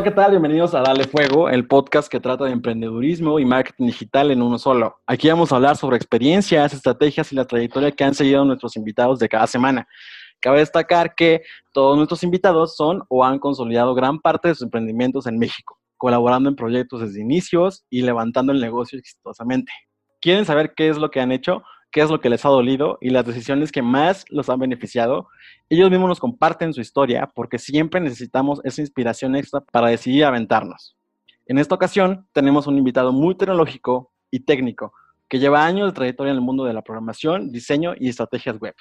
[0.00, 0.30] Hola, ¿qué tal?
[0.30, 4.58] Bienvenidos a Dale Fuego, el podcast que trata de emprendedurismo y marketing digital en uno
[4.58, 4.98] solo.
[5.06, 9.18] Aquí vamos a hablar sobre experiencias, estrategias y la trayectoria que han seguido nuestros invitados
[9.18, 9.86] de cada semana.
[10.40, 11.42] Cabe destacar que
[11.74, 16.48] todos nuestros invitados son o han consolidado gran parte de sus emprendimientos en México, colaborando
[16.48, 19.70] en proyectos desde inicios y levantando el negocio exitosamente.
[20.18, 21.62] ¿Quieren saber qué es lo que han hecho?
[21.90, 25.28] Qué es lo que les ha dolido y las decisiones que más los han beneficiado.
[25.68, 30.96] Ellos mismos nos comparten su historia porque siempre necesitamos esa inspiración extra para decidir aventarnos.
[31.46, 34.92] En esta ocasión tenemos un invitado muy tecnológico y técnico
[35.28, 38.74] que lleva años de trayectoria en el mundo de la programación, diseño y estrategias web.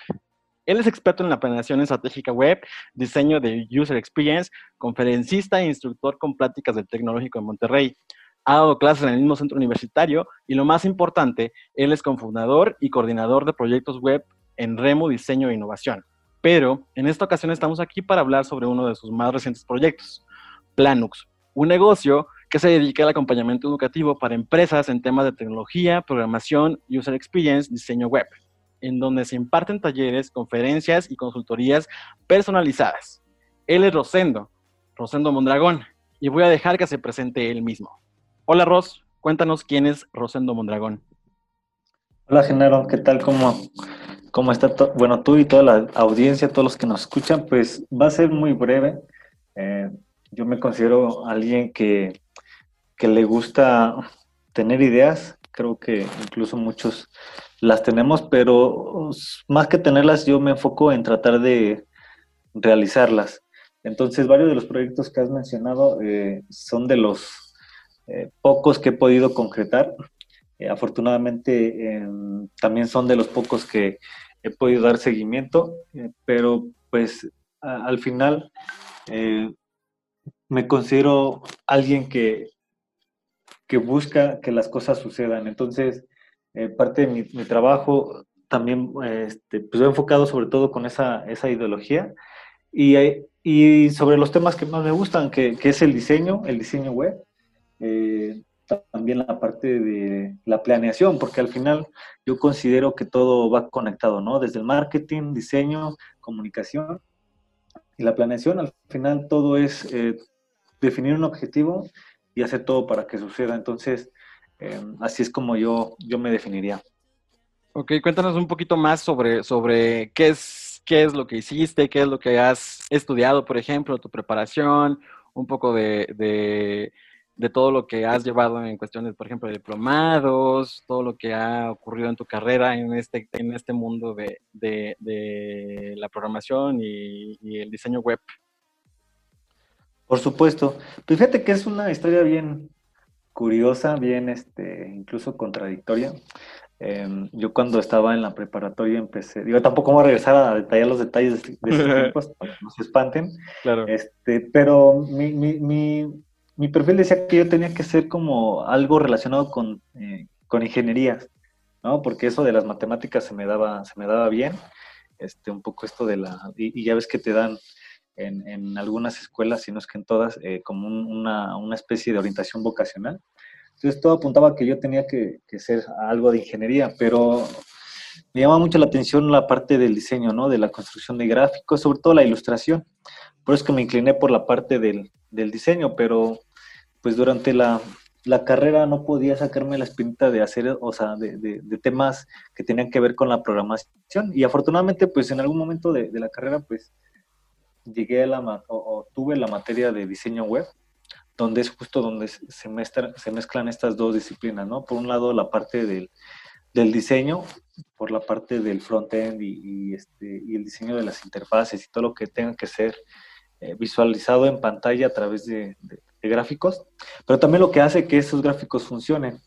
[0.66, 2.59] Él es experto en la planeación estratégica web,
[2.94, 7.98] diseño de user experience, conferencista e instructor con pláticas del Tecnológico de Monterrey
[8.49, 12.77] ha dado clases en el mismo centro universitario y lo más importante, él es cofundador
[12.80, 14.25] y coordinador de proyectos web
[14.58, 16.03] en Remo Diseño e Innovación.
[16.41, 20.25] Pero en esta ocasión estamos aquí para hablar sobre uno de sus más recientes proyectos,
[20.73, 26.02] Planux, un negocio que se dedica al acompañamiento educativo para empresas en temas de tecnología,
[26.02, 28.25] programación, user experience, diseño web,
[28.81, 31.88] en donde se imparten talleres, conferencias y consultorías
[32.25, 33.22] personalizadas.
[33.67, 34.50] Él es Rosendo,
[34.95, 35.81] Rosendo Mondragón,
[36.20, 38.00] y voy a dejar que se presente él mismo.
[38.52, 41.03] Hola Ros, cuéntanos quién es Rosendo Mondragón.
[42.28, 43.22] Hola Genaro, ¿qué tal?
[43.22, 43.61] ¿Cómo,
[44.31, 44.73] cómo está?
[44.97, 48.31] Bueno, tú y toda la audiencia, todos los que nos escuchan, pues va a ser
[48.31, 48.97] muy breve.
[49.53, 49.92] Eh,
[50.31, 52.23] yo me considero alguien que,
[52.97, 53.95] que le gusta
[54.52, 57.08] tener ideas, creo que incluso muchos
[57.61, 59.11] las tenemos, pero
[59.47, 61.86] más que tenerlas, yo me enfoco en tratar de
[62.55, 63.44] realizarlas.
[63.83, 67.48] Entonces, varios de los proyectos que has mencionado eh, son de los
[68.09, 69.95] eh, pocos que he podido concretar.
[70.57, 73.99] Eh, afortunadamente em, también son de los pocos que
[74.41, 77.30] he podido dar seguimiento, eh, pero pues
[77.61, 78.52] al final
[80.47, 82.48] me considero alguien que,
[83.67, 85.45] que busca que las cosas sucedan.
[85.45, 86.05] Entonces,
[86.77, 92.14] parte de mi, trabajo también este, pues, he enfocado sobre todo con esa, esa ideología
[92.71, 92.95] y,
[93.43, 96.92] y, sobre los temas que más me gustan, que, que es el diseño, el diseño
[96.92, 97.21] web,
[97.80, 98.44] eh,
[98.92, 101.88] también la parte de la planeación, porque al final
[102.26, 104.40] yo considero que todo va conectado, ¿no?
[104.40, 107.02] Desde el marketing, diseño, comunicación
[107.98, 110.17] y la planeación, al final todo es eh,
[110.80, 111.90] definir un objetivo
[112.36, 113.56] y hacer todo para que suceda.
[113.56, 114.11] Entonces,
[114.60, 116.82] eh, así es como yo, yo me definiría.
[117.73, 122.02] Ok, cuéntanos un poquito más sobre, sobre qué, es, qué es lo que hiciste, qué
[122.02, 125.00] es lo que has estudiado, por ejemplo, tu preparación,
[125.34, 126.92] un poco de de
[127.48, 131.72] todo lo que has llevado en cuestiones, por ejemplo, de diplomados, todo lo que ha
[131.72, 137.72] ocurrido en tu carrera en este, en este mundo de, de, la programación y, el
[137.72, 138.19] diseño web.
[140.06, 140.78] Por supuesto.
[141.06, 142.69] Pues fíjate que es una historia bien
[143.31, 146.12] curiosa, bien este, incluso contradictoria.
[146.78, 150.88] Em, yo cuando estaba en la preparatoria empecé, digo, tampoco voy a regresar a detallar
[150.88, 153.31] los detalles de, de estos tiempos para que no se espanten,
[153.63, 153.88] claro.
[153.88, 156.24] este, pero mi, mi mi
[156.68, 161.30] perfil decía que yo tenía que ser como algo relacionado con, eh, con ingenierías,
[161.81, 162.01] ¿no?
[162.01, 164.53] Porque eso de las matemáticas se me daba, se me daba bien,
[165.19, 167.57] este, un poco esto de la, y, ya ves que te dan
[168.18, 172.12] en, en, algunas escuelas, si no es que en todas, eh, como una, una, especie
[172.12, 173.21] de orientación vocacional.
[173.75, 177.48] Entonces todo apuntaba que yo tenía que, que, ser algo de ingeniería, pero
[178.33, 180.50] me llama mucho la atención la parte del diseño, ¿no?
[180.50, 182.86] De la construcción de gráficos, sobre todo la ilustración.
[183.45, 186.39] Por eso es que me incliné por la parte del, del diseño, pero
[187.01, 187.81] pues durante la,
[188.45, 193.00] carrera no podía sacarme la espinita de hacer, o sea, de, temas que tenían que
[193.00, 194.31] ver con la programación.
[194.33, 196.94] Y afortunadamente, pues en algún momento de, la carrera, pues
[197.86, 200.65] llegué a la, o, tuve la materia de diseño web,
[201.38, 204.83] donde es justo donde se, se mezclan estas dos disciplinas, ¿no?
[204.83, 206.10] Por un lado, la parte del,
[206.74, 207.44] diseño,
[207.95, 212.04] por la parte del front-end y, este, y el diseño de las interfaces y todo
[212.04, 212.96] lo que tenga que ser
[213.62, 215.75] eh, visualizado en pantalla a través de,
[216.27, 216.86] gráficos,
[217.25, 219.39] pero también lo que hace que esos gráficos funcionen,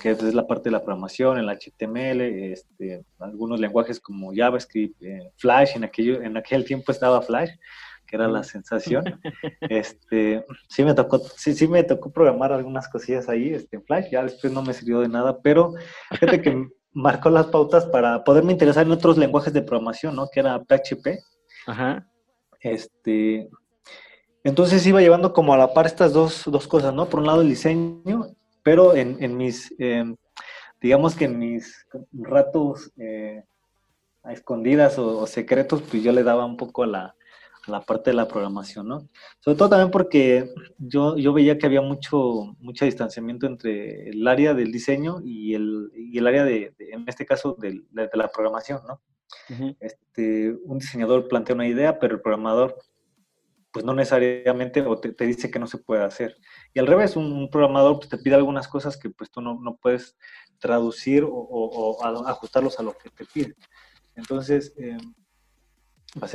[0.00, 2.20] que es la parte de la programación, el HTML,
[2.52, 7.50] este, algunos lenguajes como JavaScript, eh, Flash, en, aquello, en aquel tiempo estaba Flash,
[8.06, 9.04] que era la sensación.
[9.60, 14.10] Este, sí me tocó, sí, sí me tocó programar algunas cosillas ahí este, en Flash,
[14.10, 15.74] ya después no me sirvió de nada, pero
[16.10, 20.28] fíjate que marcó las pautas para poderme interesar en otros lenguajes de programación, ¿no?
[20.28, 21.18] Que era PHP.
[21.66, 22.06] Ajá.
[22.60, 23.48] Este,
[24.44, 27.06] entonces iba llevando como a la par estas dos, cosas, ¿no?
[27.06, 28.26] Por un lado el diseño,
[28.62, 30.16] pero en, mis, em,
[30.80, 33.42] digamos que en mis ratos eh,
[34.22, 37.16] a escondidas o, secretos, pues yo le daba un poco a la,
[37.66, 39.08] la parte de la programación, ¿no?
[39.40, 44.52] Sobre todo también porque yo, yo veía que había mucho, mucho distanciamiento entre el área
[44.52, 48.80] del diseño y el, y el área de, en este caso, de, de, la programación,
[48.86, 49.00] ¿no?
[49.80, 52.76] este, un diseñador plantea una idea, pero el programador
[53.74, 56.36] pues no necesariamente o te, dice que no se puede hacer.
[56.72, 59.74] Y al revés, un, programador pues, te pide algunas cosas que pues tú no, no
[59.74, 60.16] puedes
[60.60, 63.56] traducir o, o, ajustarlos a lo que te pide.
[64.14, 64.96] Entonces, eh,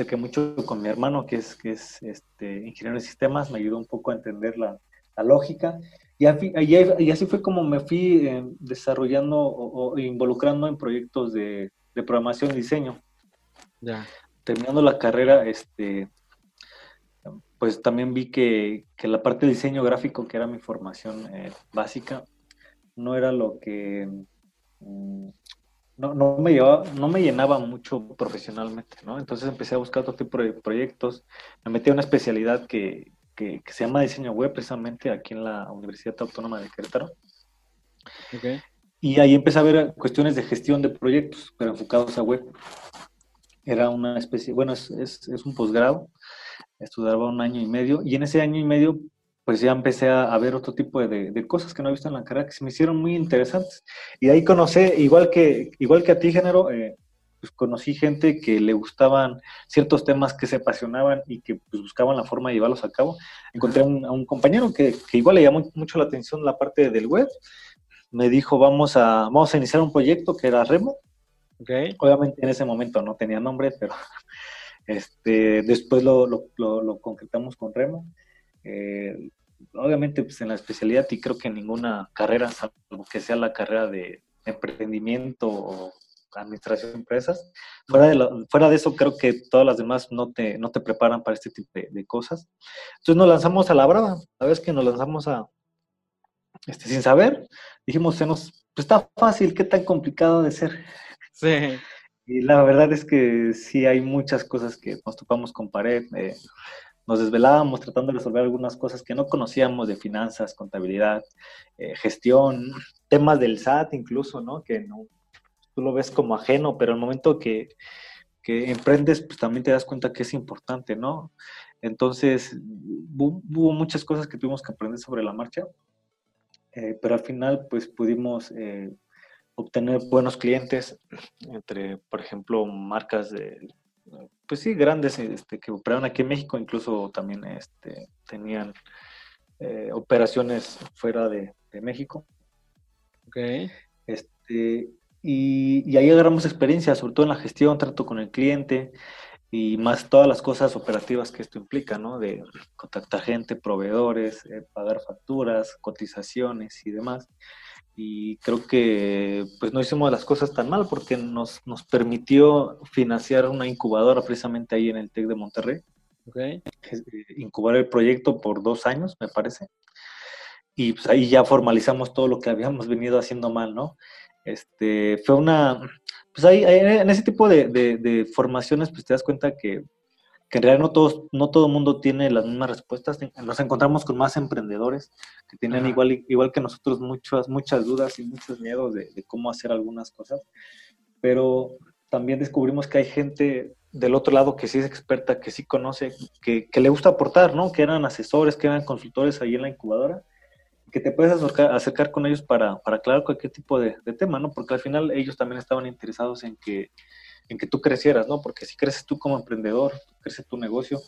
[0.06, 3.78] que mucho con mi hermano, que es, que es este, ingeniero de sistemas, me ayudó
[3.78, 4.78] un poco a entender la,
[5.16, 5.78] la lógica.
[6.18, 12.02] Y, y, así fue como me fui eh, desarrollando o, involucrando en proyectos de, de
[12.02, 13.00] programación y diseño.
[13.80, 14.06] Ya.
[14.44, 16.10] Terminando la carrera, este,
[17.60, 21.52] pues también vi que, que, la parte de diseño gráfico, que era mi formación eh,
[21.74, 22.24] básica,
[22.96, 24.08] no era lo que
[24.80, 25.28] mm,
[25.98, 29.18] no, no, me llevaba, no me llenaba mucho profesionalmente, ¿no?
[29.18, 31.22] Entonces empecé a buscar otro tipo de proyectos,
[31.62, 35.70] me metí a una especialidad que, que, se llama diseño web, precisamente aquí en la
[35.70, 37.10] Universidad Autónoma de Querétaro.
[39.00, 42.42] Y ahí empecé a ver cuestiones de gestión de proyectos, pero enfocados a web.
[43.66, 46.08] Era una especie, bueno, es, es, es un posgrado,
[46.80, 48.98] estudiaba un año y medio, y en ese año y medio
[49.44, 52.14] pues ya empecé a, ver otro tipo de, de, cosas que no he visto en
[52.14, 53.82] la carrera que se me hicieron muy interesantes.
[54.20, 56.96] Y ahí conocí, igual que, igual que a ti, Género, eh,
[57.40, 62.16] pues conocí gente que le gustaban ciertos temas que se apasionaban y que pues, buscaban
[62.16, 63.16] la forma de llevarlos a cabo.
[63.52, 67.06] Encontré a un compañero que, que, igual le llamó mucho la atención la parte del
[67.06, 67.28] web.
[68.10, 70.96] Me dijo, vamos a, vamos a iniciar un proyecto que era Remo.
[71.58, 71.94] Okay.
[71.98, 73.94] Obviamente en ese momento no tenía nombre, pero
[74.90, 76.28] este, después lo,
[77.00, 78.06] concretamos con Remo.
[78.64, 79.30] Eh,
[79.74, 82.74] obviamente, pues en la especialidad y creo que en ninguna carrera, salvo
[83.10, 85.92] que sea la carrera de emprendimiento o
[86.34, 87.52] administración de empresas,
[87.86, 91.22] fuera de, fuera de eso creo que todas las demás no te, no te preparan
[91.22, 92.48] para este tipo de, cosas.
[92.98, 95.46] Entonces nos lanzamos a la brava, la vez que nos lanzamos a,
[96.66, 97.48] este, sin saber,
[97.86, 100.84] dijimos, se pues está fácil, qué tan complicado de ser.
[101.32, 101.78] Sí.
[102.30, 106.04] Y la verdad es que sí hay muchas cosas que nos topamos con pared.
[106.14, 106.36] Eh,
[107.04, 111.24] nos desvelábamos tratando de resolver algunas cosas que no conocíamos de finanzas, contabilidad,
[111.76, 112.70] eh, gestión,
[113.08, 114.62] temas del SAT incluso, ¿no?
[114.62, 115.08] Que no,
[115.74, 117.70] tú lo ves como ajeno, pero el momento que,
[118.44, 121.32] que emprendes, pues también te das cuenta que es importante, ¿no?
[121.82, 122.56] Entonces,
[123.18, 125.66] hubo, muchas cosas que tuvimos que aprender sobre la marcha,
[126.76, 128.94] eh, pero al final, pues pudimos eh,
[129.60, 130.98] obtener buenos clientes
[131.40, 133.68] entre, por ejemplo, marcas de
[134.46, 138.74] pues sí, grandes este, que operaban aquí en México, incluso también este, tenían
[139.60, 142.26] eh, operaciones fuera de, México.
[144.06, 144.90] Este,
[145.22, 148.90] y, ahí agarramos experiencia, sobre todo en la gestión, trato con el cliente
[149.52, 152.18] y más todas las cosas operativas que esto implica, ¿no?
[152.18, 152.42] De
[152.74, 157.28] contactar gente, proveedores, eh, pagar facturas, cotizaciones y demás
[157.96, 163.48] y creo que pues no hicimos las cosas tan mal porque nos, nos permitió financiar
[163.48, 165.80] una incubadora precisamente ahí en el TEC de Monterrey.
[166.26, 166.62] Okay.
[166.90, 167.02] Eh,
[167.36, 169.68] incubar el proyecto por dos años, me parece.
[170.74, 173.96] Y pues ahí ya formalizamos todo lo que habíamos venido haciendo mal, ¿no?
[174.44, 175.80] Este, fue una,
[176.32, 179.84] pues ahí, en ese tipo de, de, de formaciones, pues te das cuenta que
[180.50, 183.18] que en realidad no todos, no todo el mundo tiene las mismas respuestas.
[183.36, 185.12] Nos encontramos con más emprendedores
[185.48, 189.70] que tienen igual, igual que nosotros muchas, muchas dudas y muchos miedos de, cómo hacer
[189.70, 190.42] algunas cosas.
[191.20, 191.76] Pero
[192.08, 196.12] también descubrimos que hay gente del otro lado que sí es experta, que sí conoce,
[196.42, 197.70] que, que le gusta aportar, ¿no?
[197.70, 200.24] Que eran asesores, que eran consultores ahí en la incubadora,
[200.90, 204.40] que te puedes acercar, acercar con ellos para, para aclarar cualquier tipo de, de tema,
[204.40, 204.50] ¿no?
[204.50, 206.90] Porque al final ellos también estaban interesados en que
[207.50, 208.40] en que tú crecieras, ¿no?
[208.40, 211.00] Porque si creces tú como emprendedor, crece tu negocio,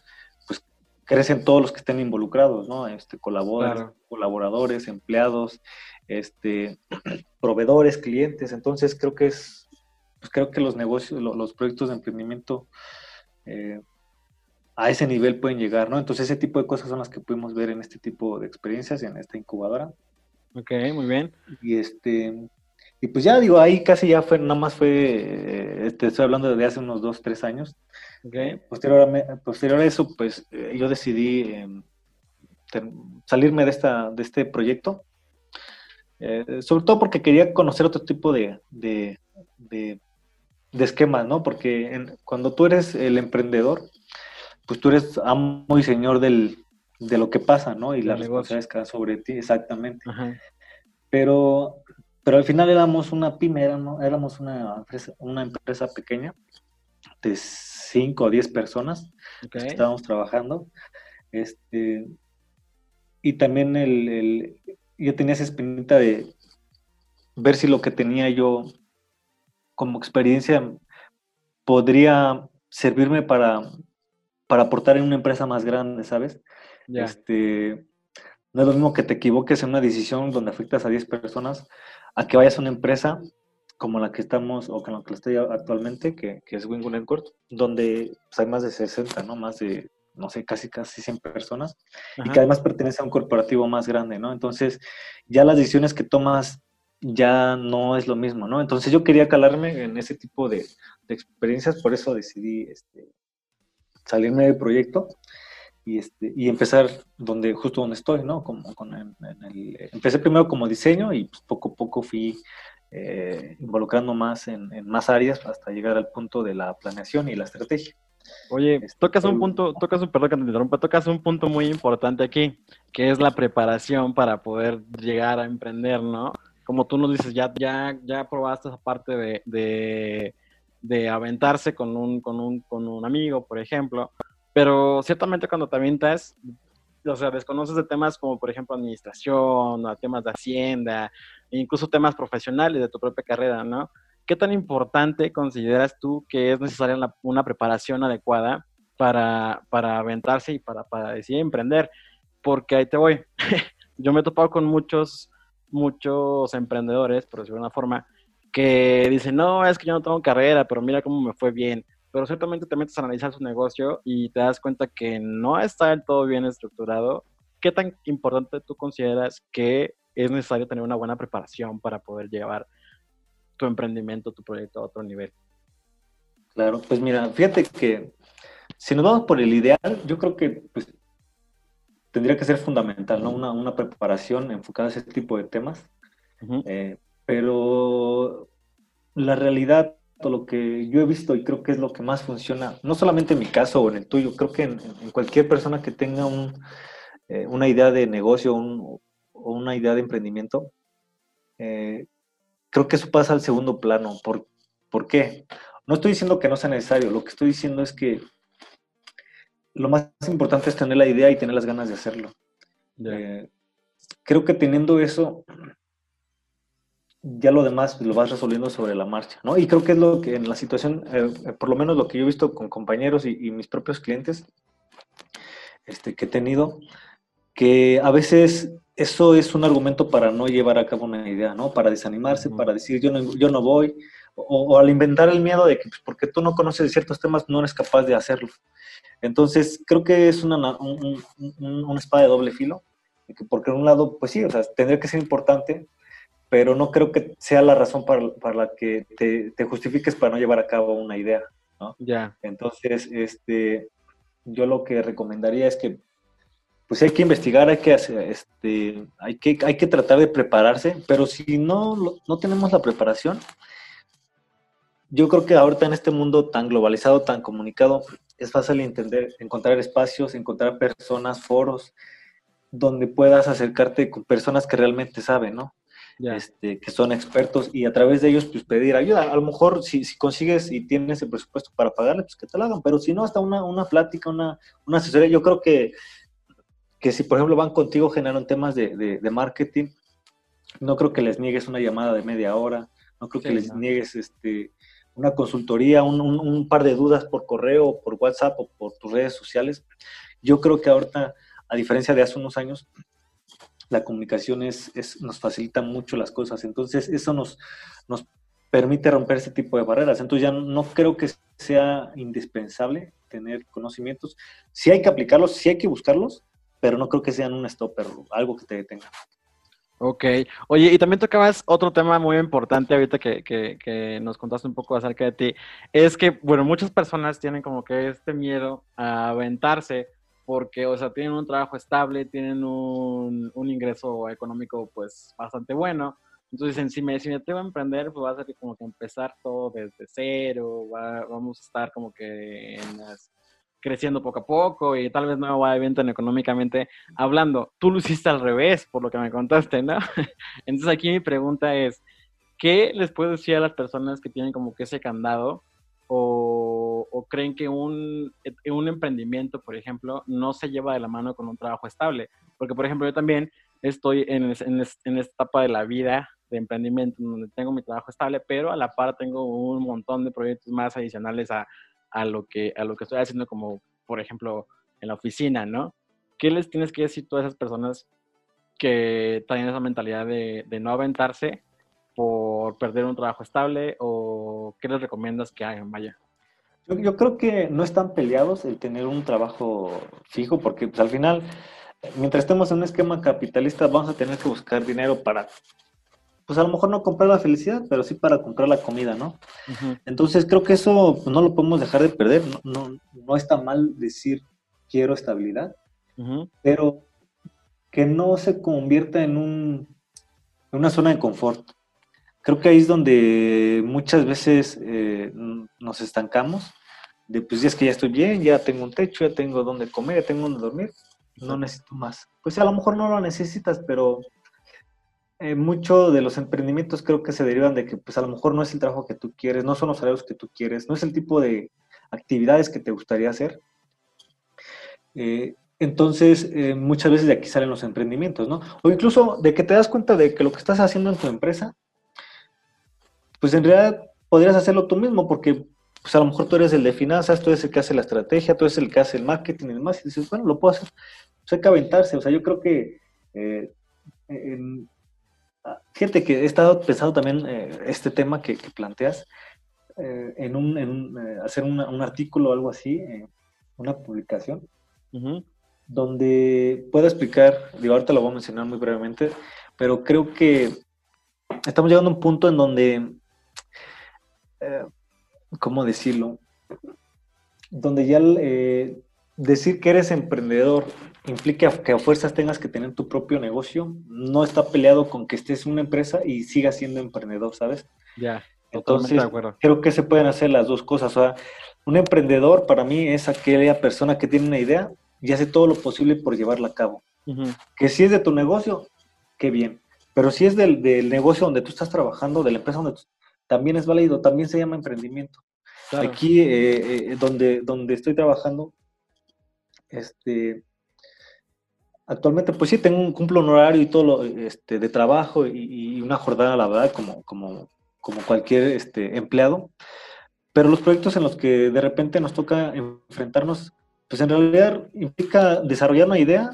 [0.47, 0.63] pues
[1.05, 2.89] crecen todos los que estén involucrados, ¿no?
[2.89, 5.61] Este, colaboradores, colaboradores, empleados,
[6.09, 6.79] este,
[7.41, 8.53] proveedores, clientes.
[8.53, 9.69] Entonces creo que es,
[10.19, 12.67] pues creo que los negocios, los, proyectos de emprendimiento
[13.47, 13.81] eh,
[14.75, 15.99] a ese nivel pueden llegar, ¿no?
[15.99, 19.05] Entonces ese tipo de cosas son las que pudimos ver en este tipo de experiencias,
[19.05, 19.93] en esta incubadora.
[20.55, 21.33] Ok, muy bien.
[21.63, 22.49] Y este,
[23.03, 26.65] y pues ya digo, ahí casi ya fue, nada más fue, eh, estoy hablando de
[26.65, 27.75] hace unos dos, tres años.
[28.25, 28.59] Okay.
[28.69, 31.83] Posterior, posterior a eso, pues eh, yo decidí em,
[33.27, 35.03] salirme de, esta, de este proyecto,
[36.21, 39.19] eh, sobre todo porque quería conocer otro tipo de, de,
[39.59, 39.99] de,
[40.79, 41.43] esquemas, ¿no?
[41.43, 43.83] Porque cuando tú eres el emprendedor,
[44.65, 46.65] pues tú eres amo y señor del,
[47.01, 47.97] de lo que pasa, ¿no?
[47.97, 50.05] Y las responsabilidades que sobre ti, exactamente.
[51.11, 51.82] Pero
[52.25, 56.35] pero al final éramos una pyme, éramos, una empresa, una empresa pequeña
[57.21, 59.13] de 5 o 10 personas
[59.51, 60.69] que estábamos trabajando.
[61.33, 62.07] Este,
[63.23, 64.57] y también el, el,
[64.99, 66.33] yo tenía esa espinita de
[67.35, 68.65] ver si lo que tenía yo
[69.75, 70.71] como experiencia
[71.65, 73.63] podría servirme para,
[74.47, 76.41] para aportar en una empresa más grande, ¿sabes?
[76.89, 77.87] Este,
[78.53, 81.67] no es lo mismo que te equivoques en una decisión donde afectas a 10 personas
[82.15, 83.21] a que vayas a una empresa
[83.77, 87.27] como la que estamos o con la que estoy actualmente, que, que es Wingo Network,
[87.51, 89.35] donde pues, hay más de 60, ¿no?
[89.35, 91.77] Más de, no sé, casi casi 100 personas
[92.17, 94.33] y que además pertenece a un corporativo más grande, ¿no?
[94.33, 94.79] Entonces,
[95.27, 96.61] ya las decisiones que tomas
[97.01, 98.61] ya no es lo mismo, ¿no?
[98.61, 100.65] Entonces yo quería calarme en ese tipo de,
[101.09, 103.11] experiencias, por eso decidí este,
[104.07, 105.09] salirme del proyecto
[105.85, 108.45] y, este, y empezar donde, justo donde estoy, ¿no?
[108.45, 109.17] Como con
[109.93, 112.39] empecé primero como diseño y pues, poco a poco fui
[112.91, 117.45] eh, involucrando más en, más áreas hasta llegar al punto de la planeación y la
[117.45, 117.95] estrategia.
[118.51, 121.67] Oye, este, tocas un punto, tocas un, perdón que te interrumpa, tocas un punto muy
[121.67, 122.59] importante aquí,
[122.93, 126.33] que es la preparación para poder llegar a emprender, ¿no?
[126.65, 130.35] como tú nos dices, ya, ya, ya probaste esa parte de,
[130.81, 134.11] de, aventarse con un, con, un, con un amigo, por ejemplo,
[134.53, 136.37] pero ciertamente cuando te avientas,
[137.05, 141.11] o sea, desconoces de temas como, por ejemplo, administración, temas de hacienda,
[141.51, 143.91] e incluso temas profesionales de tu propia carrera, ¿no?
[144.27, 148.67] ¿Qué tan importante consideras tú que es necesaria una preparación adecuada
[148.97, 151.91] para, para aventarse y para, para decidir emprender?
[152.41, 153.21] Porque ahí te voy.
[153.97, 155.29] Yo me he topado con muchos
[155.73, 158.07] muchos emprendedores, por decirlo de una forma,
[158.53, 161.85] que dicen, no, es que yo no tengo carrera, pero mira cómo me fue bien.
[162.13, 165.89] Pero ciertamente te metes a analizar su negocio y te das cuenta que no está
[165.89, 167.25] del todo bien estructurado.
[167.61, 172.67] ¿Qué tan importante tú consideras que es necesario tener una buena preparación para poder llevar
[173.57, 175.33] tu emprendimiento, tu proyecto a otro nivel?
[176.55, 178.13] Claro, pues mira, fíjate que
[178.77, 180.93] si nos vamos por el ideal, yo creo que pues,
[182.11, 183.31] tendría que ser fundamental, ¿no?
[183.31, 185.89] Una, una preparación enfocada a ese tipo de temas.
[186.67, 188.49] Eh, pero
[189.15, 189.95] la realidad,
[190.31, 193.35] lo que yo he visto y creo que es lo que más funciona, no solamente
[193.35, 194.79] en mi caso o en el tuyo, creo que en,
[195.13, 196.53] cualquier persona que tenga un,
[197.29, 199.01] eh, una idea de negocio o
[199.33, 200.71] una idea de emprendimiento,
[201.59, 202.07] eh,
[202.71, 204.19] creo que eso pasa al segundo plano.
[204.25, 204.49] ¿Por,
[204.91, 205.47] ¿Por qué?
[205.87, 208.21] No estoy diciendo que no sea necesario, lo que estoy diciendo es que
[209.75, 212.33] lo más importante es tener la idea y tener las ganas de hacerlo.
[213.05, 213.49] Eh,
[214.23, 215.45] creo que teniendo eso,
[217.23, 219.57] ya lo demás lo vas resolviendo sobre la marcha, ¿no?
[219.57, 222.09] Y creo que es lo que en la situación, eh, eh, por lo menos lo
[222.09, 224.45] que yo he visto con compañeros y, mis propios clientes
[225.87, 226.81] este, que he tenido,
[227.55, 231.73] que a veces eso es un argumento para no llevar a cabo una idea, ¿no?
[231.73, 233.95] Para desanimarse, para decir yo no, yo no voy,
[234.35, 237.61] o, al inventar el miedo de que pues, porque tú no conoces ciertos temas no
[237.61, 238.49] eres capaz de hacerlo.
[239.21, 242.83] Entonces, creo que es una, una espada de doble filo,
[243.27, 245.87] porque por un lado, pues sí, o sea, tendría que ser importante,
[246.53, 250.33] pero no creo que sea la razón para, para la que te, te, justifiques para
[250.33, 251.41] no llevar a cabo una idea,
[251.81, 251.97] ¿no?
[251.99, 252.37] Ya.
[252.43, 253.89] Entonces, este,
[254.45, 255.97] yo lo que recomendaría es que,
[256.87, 261.03] pues hay que investigar, hay que, hacer, este, hay que, hay que tratar de prepararse,
[261.09, 261.97] pero si no,
[262.29, 263.41] no tenemos la preparación,
[265.09, 268.03] yo creo que ahorita en este mundo tan globalizado, tan comunicado,
[268.37, 271.95] es fácil entender, encontrar espacios, encontrar personas, foros,
[272.71, 275.73] donde puedas acercarte con personas que realmente saben, ¿no?
[276.25, 279.23] Este, que son expertos y a través de ellos pues pedir ayuda.
[279.33, 282.57] A lo mejor si, si, consigues y tienes el presupuesto para pagarle, pues que te
[282.57, 285.93] lo hagan, pero si no, hasta una, una plática, una, una asesoría, yo creo que,
[287.01, 289.89] que si por ejemplo van contigo, generan temas de, de, marketing,
[290.79, 292.89] no creo que les niegues una llamada de media hora,
[293.21, 294.73] no creo que les niegues este,
[295.15, 299.85] una consultoría, un, par de dudas por correo, por WhatsApp o por tus redes sociales.
[300.41, 301.35] Yo creo que ahorita,
[301.69, 302.89] a diferencia de hace unos años,
[303.93, 306.65] la comunicación es, nos facilita mucho las cosas.
[306.65, 307.59] Entonces, eso nos,
[308.09, 308.27] nos
[308.71, 310.21] permite romper ese tipo de barreras.
[310.21, 314.37] Entonces, ya no creo que sea indispensable tener conocimientos.
[314.73, 316.43] Sí hay que aplicarlos, sí hay que buscarlos,
[316.81, 319.11] pero no creo que sean un stopper, algo que te detenga.
[319.99, 320.25] Ok.
[320.67, 324.97] Oye, y también tocabas otro tema muy importante ahorita que, que, nos contaste un poco
[324.97, 325.55] acerca de ti.
[325.93, 330.09] Es que, bueno, muchas personas tienen como que este miedo a aventarse
[330.53, 336.19] porque, o sea, tienen un trabajo estable, tienen un, un ingreso económico, pues, bastante bueno.
[336.51, 338.85] Entonces dicen, si me, si me tengo a emprender, pues va a ser como que
[338.85, 340.89] empezar todo desde cero,
[341.31, 343.33] vamos a estar como que en las
[343.81, 347.73] creciendo poco a poco y tal vez no vaya bien tan económicamente hablando.
[347.79, 349.97] Tú lo hiciste al revés, por lo que me contaste, ¿no?
[350.67, 352.03] Entonces aquí mi pregunta es,
[352.59, 355.65] ¿qué les puedo decir a las personas que tienen como que ese candado
[356.09, 356.72] o,
[357.13, 358.33] o, creen que un,
[358.67, 362.31] un emprendimiento, por ejemplo, no se lleva de la mano con un trabajo estable?
[362.59, 363.51] Porque, por ejemplo, yo también
[363.83, 368.41] estoy en, en, esta etapa de la vida de emprendimiento donde tengo mi trabajo estable,
[368.41, 371.67] pero a la par tengo un montón de proyectos más adicionales a,
[372.11, 374.69] a, lo, que, a lo que estoy haciendo, como por ejemplo
[375.01, 375.95] en la oficina, ¿no?
[376.39, 378.07] ¿Qué les tienes que decir a todas esas personas
[378.79, 381.63] que tienen esa mentalidad de, de no aventarse
[382.15, 386.19] por perder un trabajo estable o qué les recomiendas que hagan, vaya?
[386.87, 391.09] Yo, yo, creo que no están peleados el tener un trabajo fijo porque pues, al
[391.09, 391.43] final,
[392.17, 395.49] mientras estemos en un esquema capitalista, vamos a tener que buscar dinero para
[396.47, 399.39] pues a lo mejor no comprar la felicidad, pero sí para comprar la comida, ¿no?
[400.05, 402.43] Entonces creo que eso pues, no lo podemos dejar de perder.
[402.65, 404.43] No, no, está mal decir
[404.91, 405.75] quiero estabilidad,
[406.63, 407.07] pero
[407.91, 409.89] que no se convierta en, un,
[410.73, 411.71] en una zona de confort.
[412.43, 415.33] Creo que ahí es donde muchas veces eh,
[415.79, 416.73] nos estancamos,
[417.29, 419.91] de pues ya es que ya estoy bien, ya tengo un techo, ya tengo donde
[419.91, 420.91] comer, ya tengo donde dormir,
[421.37, 422.29] no necesito más.
[422.43, 424.21] Pues a lo mejor no lo necesitas, pero
[425.39, 428.55] eh, mucho de los emprendimientos creo que se derivan de que pues a lo mejor
[428.55, 430.95] no es el trabajo que tú quieres, no son los salarios que tú quieres, no
[430.95, 431.71] es el tipo de
[432.11, 433.61] actividades que te gustaría hacer.
[435.15, 438.61] Eh, entonces, eh, muchas veces de aquí salen los emprendimientos, ¿no?
[438.85, 441.27] O incluso de que te das cuenta de que lo que estás haciendo en tu
[441.27, 441.75] empresa,
[443.43, 445.67] pues en realidad podrías hacerlo tú mismo, porque
[446.01, 448.01] pues a lo mejor tú eres el de finanzas, tú eres el que hace la
[448.01, 450.75] estrategia, tú eres el que hace el marketing y demás, y dices, bueno, lo puedo
[450.75, 450.89] hacer.
[451.43, 452.99] Pues hay que aventarse, o sea, yo creo que
[454.29, 454.89] en,
[455.95, 459.27] Fíjate que he estado pensando también eh, este tema que, planteas
[459.97, 463.01] eh, en, un, en eh, hacer un artículo o algo así,
[463.77, 464.67] una publicación,
[465.87, 469.31] donde pueda explicar, digo, ahorita lo voy a mencionar muy brevemente,
[469.77, 470.71] pero creo que
[471.67, 473.13] estamos llegando a un punto en donde,
[475.59, 476.39] ¿cómo decirlo?
[477.71, 478.21] Donde ya
[479.37, 480.85] decir que eres emprendedor
[481.27, 485.37] implica que a fuerzas tengas que tener tu propio negocio, no está peleado con que
[485.37, 487.87] estés en una empresa y sigas siendo emprendedor, ¿sabes?
[488.17, 488.43] Ya.
[488.73, 489.23] Entonces,
[489.61, 491.17] creo que se pueden hacer las dos cosas.
[491.17, 491.35] O sea,
[491.85, 495.75] un emprendedor para mí es aquella persona que tiene una idea y hace todo lo
[495.75, 497.03] posible por llevarla a cabo.
[497.77, 498.89] Que si es de tu negocio,
[499.39, 499.81] qué bien.
[500.15, 503.03] Pero si es del, negocio donde tú estás trabajando, de la empresa donde tú,
[503.53, 505.41] también es válido, también se llama emprendimiento.
[505.93, 508.73] Aquí, eh, eh, donde, donde estoy trabajando,
[509.91, 510.65] este,
[512.07, 516.01] Actualmente, pues sí, tengo un, cumplo un horario y todo lo, este, de trabajo y,
[516.01, 519.71] una jornada, la verdad, como, como, como cualquier este, empleado.
[520.55, 523.73] Pero los proyectos en los que de repente nos toca enfrentarnos,
[524.09, 526.51] pues en realidad implica desarrollar una idea,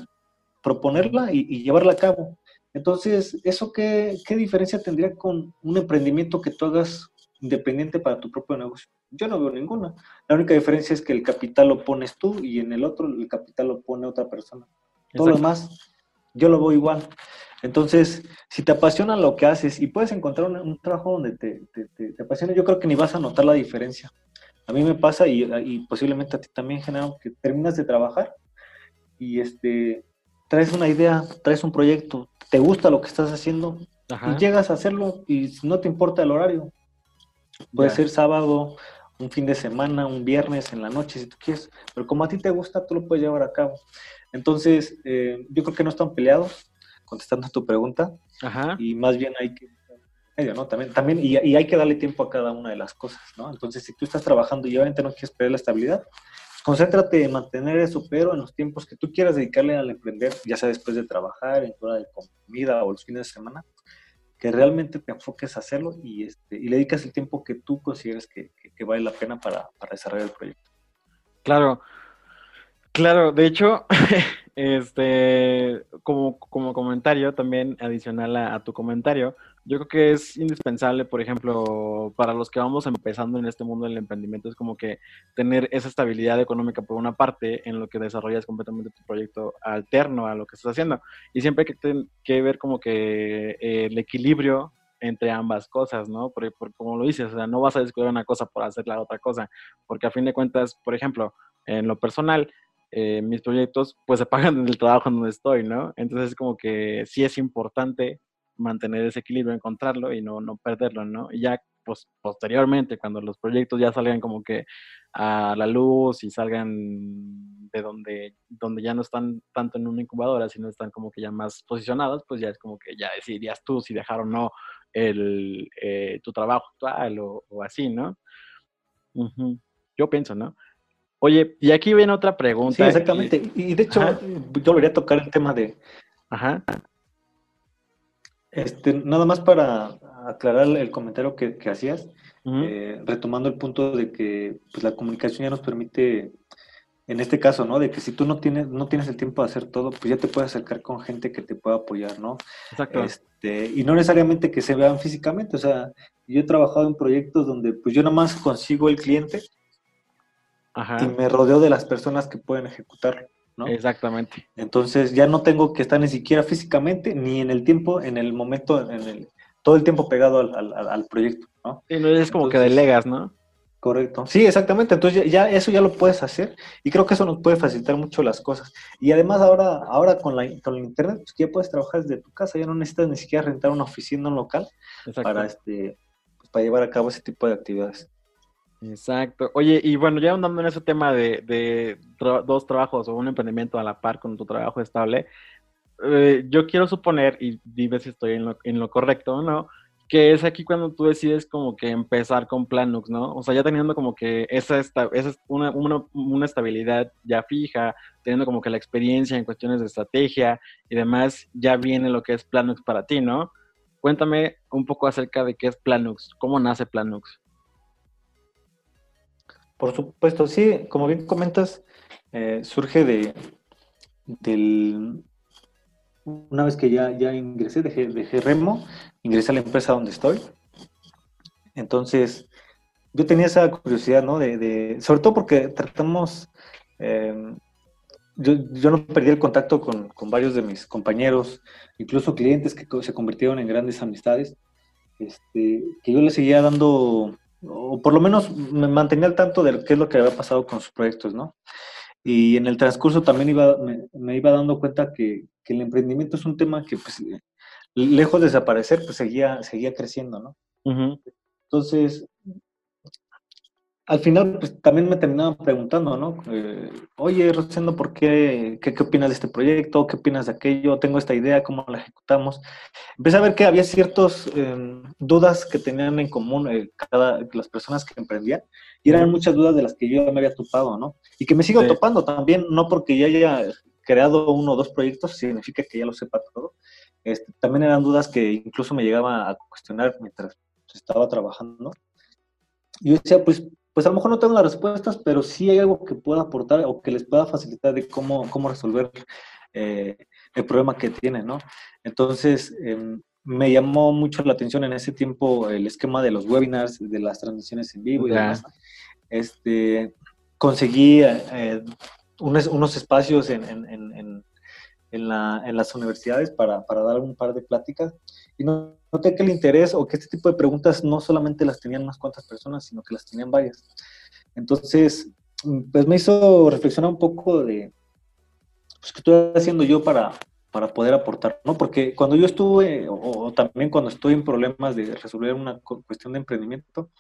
[0.64, 2.36] proponerla y, llevarla a cabo.
[2.74, 7.08] Entonces, ¿eso qué, qué diferencia tendría con un emprendimiento que tú hagas
[7.40, 8.88] independiente para tu propio negocio?
[9.10, 9.94] Yo no veo ninguna.
[10.28, 13.26] La única diferencia es que el capital lo pones tú y en el otro el
[13.26, 14.66] capital lo pone otra persona.
[15.14, 15.70] Todo lo demás,
[16.34, 17.08] yo lo veo igual.
[17.62, 22.22] Entonces, si te apasiona lo que haces y puedes encontrar un, trabajo donde te, te,
[22.22, 24.12] apasiona, yo creo que ni vas a notar la diferencia.
[24.66, 28.34] A mí me pasa y, posiblemente a ti también, Genaro, que terminas de trabajar
[29.18, 30.04] y este,
[30.48, 34.74] traes una idea, traes un proyecto, te gusta lo que estás haciendo y llegas a
[34.74, 36.72] hacerlo y no te importa el horario.
[37.74, 38.76] Puede ser sábado,
[39.18, 42.28] un fin de semana, un viernes en la noche, si tú quieres, pero como a
[42.28, 43.74] ti te gusta, tú lo puedes llevar a cabo.
[44.32, 46.70] Entonces, eh, yo creo que no están peleados,
[47.04, 48.12] contestando a tu pregunta,
[48.78, 49.68] y más bien hay que
[50.54, 50.66] ¿no?
[50.68, 53.50] También, también y, hay que darle tiempo a cada una de las cosas, ¿no?
[53.50, 56.04] Entonces, si tú estás trabajando y obviamente no quieres perder la estabilidad,
[56.68, 60.54] concéntrate en mantener eso, pero en los tiempos que tú quieras dedicarle al emprender, ya
[60.54, 63.64] sea después de trabajar, en hora de comida o los fines de semana,
[64.38, 67.80] que realmente te enfoques a hacerlo y, este, y le dedicas el tiempo que tú
[67.80, 70.70] consideres que, que, vale la pena para, para desarrollar el proyecto.
[71.42, 71.80] Claro,
[72.98, 73.86] Claro, de hecho,
[74.56, 79.36] este, como, como comentario también adicional a, tu comentario,
[79.68, 83.86] yo creo que es indispensable, por ejemplo, para los que vamos empezando en este mundo
[83.86, 84.98] del emprendimiento, es como que
[85.36, 90.26] tener esa estabilidad económica por una parte en lo que desarrollas completamente tu proyecto alterno
[90.26, 91.02] a lo que estás haciendo.
[91.34, 96.30] Y siempre hay que, que ver como que el equilibrio entre ambas cosas, ¿no?
[96.30, 99.00] Porque, como lo dices, o sea, no vas a descubrir una cosa por hacer la
[99.00, 99.50] otra cosa,
[99.86, 101.34] porque a fin de cuentas, por ejemplo,
[101.66, 102.50] en lo personal,
[102.90, 105.92] eh, mis proyectos pues se pagan en el trabajo donde estoy, ¿no?
[105.96, 108.18] Entonces como que sí es importante
[108.58, 111.28] mantener ese equilibrio, encontrarlo y no, no perderlo, ¿no?
[111.32, 114.66] Y ya pues posteriormente, cuando los proyectos ya salgan como que
[115.14, 116.68] a la luz y salgan
[117.72, 121.30] de donde, donde ya no están tanto en una incubadora, sino están como que ya
[121.30, 124.50] más posicionados, pues ya es como que ya decidirías tú si dejar o no
[124.92, 128.18] el, eh, tu trabajo actual o, así, ¿no?
[129.96, 130.54] yo pienso, ¿no?
[131.20, 132.76] Oye, y aquí viene otra pregunta.
[132.76, 133.42] Sí, exactamente.
[133.54, 135.76] Y, de hecho, yo volvería a tocar el tema de...
[136.30, 136.62] Ajá.
[138.50, 142.08] Este, nada más para aclarar el comentario que, hacías,
[142.44, 146.32] eh, retomando el punto de que pues, la comunicación ya nos permite
[147.08, 147.78] en este caso, ¿no?
[147.78, 150.18] De que si tú no tienes, no tienes el tiempo de hacer todo, pues ya
[150.18, 152.36] te puedes acercar con gente que te pueda apoyar, ¿no?
[152.70, 153.02] Exacto.
[153.02, 155.90] Este, y no necesariamente que se vean físicamente, o sea,
[156.26, 159.40] yo he trabajado en proyectos donde pues yo nada más consigo el cliente
[161.00, 163.66] y me rodeo de las personas que pueden ejecutarlo, ¿no?
[163.66, 164.48] Exactamente.
[164.56, 168.32] Entonces ya no tengo que estar ni siquiera físicamente, ni en el tiempo, en el
[168.32, 169.28] momento, en el,
[169.62, 171.82] todo el tiempo pegado al, proyecto, ¿no?
[171.88, 173.34] Sí, no es como que delegas, ¿no?
[173.80, 174.26] Correcto.
[174.26, 174.94] Sí, exactamente.
[174.94, 178.22] Entonces ya, eso ya lo puedes hacer y creo que eso nos puede facilitar mucho
[178.22, 178.72] las cosas.
[179.00, 182.58] Y además ahora, ahora con la con internet, pues ya puedes trabajar desde tu casa,
[182.58, 184.68] ya no necesitas ni siquiera rentar una oficina, un local
[185.14, 185.96] para este
[186.38, 188.08] pues, para llevar a cabo ese tipo de actividades.
[188.80, 189.50] Exacto.
[189.54, 193.82] Oye, y bueno, ya andando en ese tema de, dos trabajos o un emprendimiento a
[193.82, 195.26] la par con tu trabajo estable,
[196.04, 199.68] eh, yo quiero suponer, y dime si estoy en lo, en lo correcto o no,
[200.08, 203.34] que es aquí cuando tú decides como que empezar con Planux, ¿no?
[203.34, 208.46] O sea, ya teniendo como que esa, esta, esa una, una, estabilidad ya fija, teniendo
[208.46, 212.44] como que la experiencia en cuestiones de estrategia y demás, ya viene lo que es
[212.44, 213.52] Planux para ti, ¿no?
[214.00, 217.38] Cuéntame un poco acerca de qué es Planux, cómo nace Planux.
[219.78, 221.82] Por supuesto, sí, como bien comentas,
[222.32, 223.34] eh, surge de
[224.26, 225.24] del
[226.50, 228.86] una vez que ya, ya ingresé, dejé, dejé Remo,
[229.22, 230.40] ingresé a la empresa donde estoy.
[231.74, 232.48] Entonces,
[233.12, 234.38] yo tenía esa curiosidad, ¿no?
[234.38, 236.50] De, sobre todo porque tratamos,
[236.98, 237.56] em,
[238.36, 241.62] yo, yo, no perdí el contacto con, con, varios de mis compañeros,
[241.98, 244.54] incluso clientes que se convirtieron en grandes amistades,
[245.18, 249.84] este, que yo les seguía dando, o por lo menos me mantenía al tanto de
[249.84, 251.56] qué es lo que había pasado con sus proyectos, ¿no?
[252.22, 253.76] Y en el transcurso también iba,
[254.12, 257.22] me, iba dando cuenta que, que, el emprendimiento es un tema que, pues,
[257.94, 260.56] lejos de desaparecer, pues seguía, seguía creciendo, ¿no?
[261.70, 262.26] Entonces,
[264.08, 266.42] al final, pues también me terminaban preguntando, ¿no?
[266.50, 270.06] Eh, Oye, Rosendo, ¿por qué, qué, opinas de este proyecto?
[270.06, 270.98] ¿Qué opinas de aquello?
[270.98, 272.58] Tengo esta idea, ¿cómo la ejecutamos?
[273.18, 277.68] Empecé a ver que había ciertas em, dudas que tenían en común eh, cada, las
[277.68, 278.62] personas que emprendían,
[279.02, 281.16] y eran muchas dudas de las que yo me había topado, ¿no?
[281.38, 283.70] Y que me sigo topando también, no porque ya haya
[284.06, 286.76] creado uno o dos proyectos, significa que ya lo sepa todo.
[287.24, 290.56] Este, también eran dudas que incluso me llegaba a cuestionar mientras
[290.94, 291.92] estaba trabajando.
[293.00, 293.62] Yo decía, pues
[293.98, 296.84] pues a lo mejor no tengo las respuestas, pero sí hay algo que pueda aportar
[296.86, 299.10] o que les pueda facilitar de cómo, cómo resolver
[299.72, 300.16] eh,
[300.54, 301.58] el problema que tienen, ¿no?
[302.04, 307.00] Entonces, em, me llamó mucho la atención en ese tiempo el esquema de los webinars,
[307.00, 308.62] de las transmisiones en vivo y demás.
[309.30, 310.14] Este,
[310.58, 311.82] conseguí eh,
[312.38, 314.44] unos, unos, espacios en, en, en,
[315.10, 318.14] en, la, en las universidades para, para, dar un par de pláticas
[318.58, 322.02] y noté que el interés o que este tipo de preguntas no solamente las tenían
[322.02, 323.84] unas cuantas personas, sino que las tenían varias.
[324.54, 325.30] Entonces,
[325.92, 327.92] pues me hizo reflexionar un poco de,
[329.00, 330.32] pues, qué estoy haciendo yo para,
[330.72, 331.78] para poder aportar, ¿no?
[331.78, 336.40] Porque cuando yo estuve, o, también cuando estoy en problemas de resolver una cuestión de
[336.40, 337.10] emprendimiento,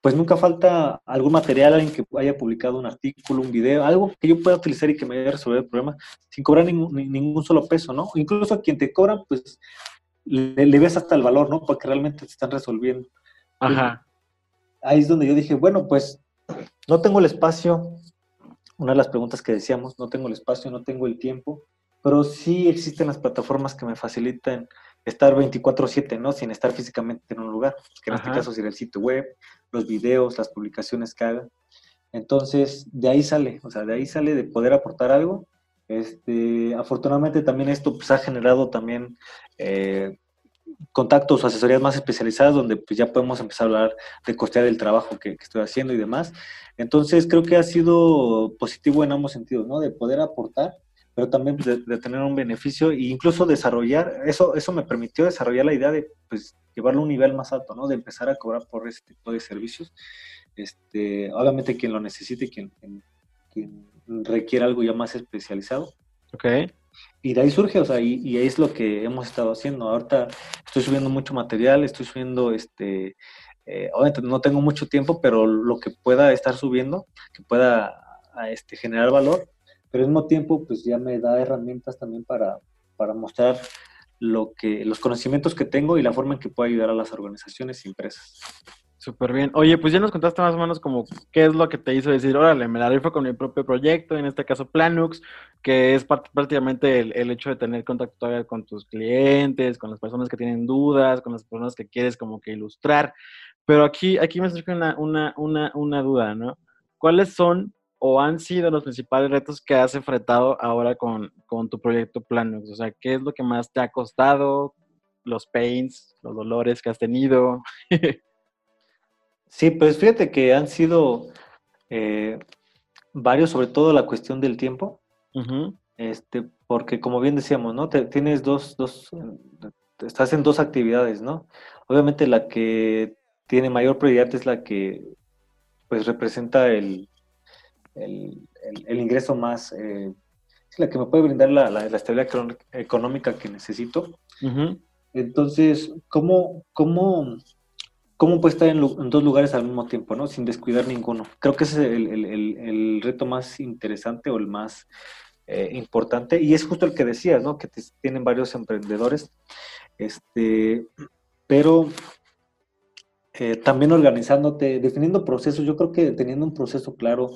[0.00, 4.28] pues nunca falta algún material, alguien que haya publicado un artículo, un video, algo que
[4.28, 5.96] yo pueda utilizar y que me haya resolver el problema
[6.28, 8.08] sin cobrar ningún, ningún solo peso, ¿no?
[8.14, 9.58] Incluso a quien te cobra, pues
[10.26, 11.64] le, ves hasta el valor, ¿no?
[11.64, 13.08] Porque realmente te están resolviendo.
[13.60, 14.06] Ajá.
[14.82, 16.20] Ahí es donde yo dije, bueno, pues
[16.88, 17.90] no tengo el espacio,
[18.76, 21.62] una de las preguntas que decíamos, no tengo el espacio, no tengo el tiempo,
[22.02, 24.68] pero sí existen las plataformas que me facilitan
[25.04, 26.32] estar 24/7, ¿no?
[26.32, 29.24] Sin estar físicamente en un lugar, que en este caso sería el sitio web,
[29.72, 31.48] los videos, las publicaciones que haga.
[32.12, 35.48] Entonces, de ahí sale, o sea, de ahí sale de poder aportar algo
[35.88, 39.16] este, afortunadamente también esto pues, ha generado también
[39.58, 40.18] eh,
[40.92, 43.96] contactos o asesorías más especializadas donde pues ya podemos empezar a hablar
[44.26, 46.32] de costear el trabajo que, estoy haciendo y demás.
[46.76, 49.80] Entonces creo que ha sido positivo en ambos sentidos, ¿no?
[49.80, 50.76] De poder aportar,
[51.14, 55.74] pero también de, tener un beneficio e incluso desarrollar, eso, eso me permitió desarrollar la
[55.74, 57.86] idea de pues llevarlo a un nivel más alto, ¿no?
[57.86, 59.92] De empezar a cobrar por este tipo de servicios.
[60.56, 62.72] Este, obviamente quien lo necesite, quien
[64.06, 65.92] requiere algo ya más especializado.
[66.32, 66.44] Ok.
[67.22, 69.88] Y de ahí surge, o sea, y, y, ahí es lo que hemos estado haciendo.
[69.88, 70.28] Ahorita
[70.64, 73.16] estoy subiendo mucho material, estoy subiendo, este,
[73.66, 78.00] eh, obviamente no tengo mucho tiempo, pero lo que pueda estar subiendo, que pueda
[78.48, 79.50] este, generar valor,
[79.90, 82.58] pero al mismo tiempo, pues ya me da herramientas también para,
[82.96, 83.60] para mostrar
[84.18, 87.12] lo que, los conocimientos que tengo y la forma en que puedo ayudar a las
[87.12, 88.40] organizaciones y empresas.
[89.06, 89.52] Súper bien.
[89.54, 92.10] Oye, pues ya nos contaste más o menos como qué es lo que te hizo
[92.10, 95.22] decir, órale, me la rifo con mi propio proyecto, en este caso Planux,
[95.62, 100.28] que es prácticamente el, hecho de tener contacto todavía con tus clientes, con las personas
[100.28, 103.14] que tienen dudas, con las personas que quieres como que ilustrar.
[103.64, 106.58] Pero aquí, aquí me surge una, una, una, una duda, ¿no?
[106.98, 111.80] ¿Cuáles son o han sido los principales retos que has enfrentado ahora con, con tu
[111.80, 112.72] proyecto Planux?
[112.72, 114.74] O sea, ¿qué es lo que más te ha costado?
[115.22, 117.62] Los pains, los dolores que has tenido.
[119.48, 121.28] Sí, pues fíjate que han sido
[121.88, 122.38] eh,
[123.12, 125.00] varios, sobre todo la cuestión del tiempo.
[125.96, 127.88] Este, porque como bien decíamos, ¿no?
[127.88, 129.10] tienes dos, dos,
[130.04, 131.46] estás en dos actividades, ¿no?
[131.88, 135.02] Obviamente la que tiene mayor prioridad es la que
[135.88, 137.08] pues representa el,
[137.94, 140.12] el, ingreso más, eh,
[140.78, 144.18] la que me puede brindar la, la, estabilidad económica que necesito.
[145.12, 147.38] Entonces, ¿cómo, cómo
[148.16, 150.26] ¿Cómo puede estar en, dos lugares al mismo tiempo, ¿no?
[150.26, 151.26] Sin descuidar ninguno.
[151.38, 154.86] Creo que ese es el, reto más interesante o el más
[155.46, 156.40] eh, importante.
[156.40, 157.58] Y es justo el que decías, ¿no?
[157.58, 157.68] Que
[158.00, 159.30] tienen varios emprendedores.
[159.98, 160.86] Este,
[161.46, 161.88] pero
[163.34, 165.66] eh, también organizándote, definiendo procesos.
[165.66, 167.32] Yo creo que teniendo un proceso claro,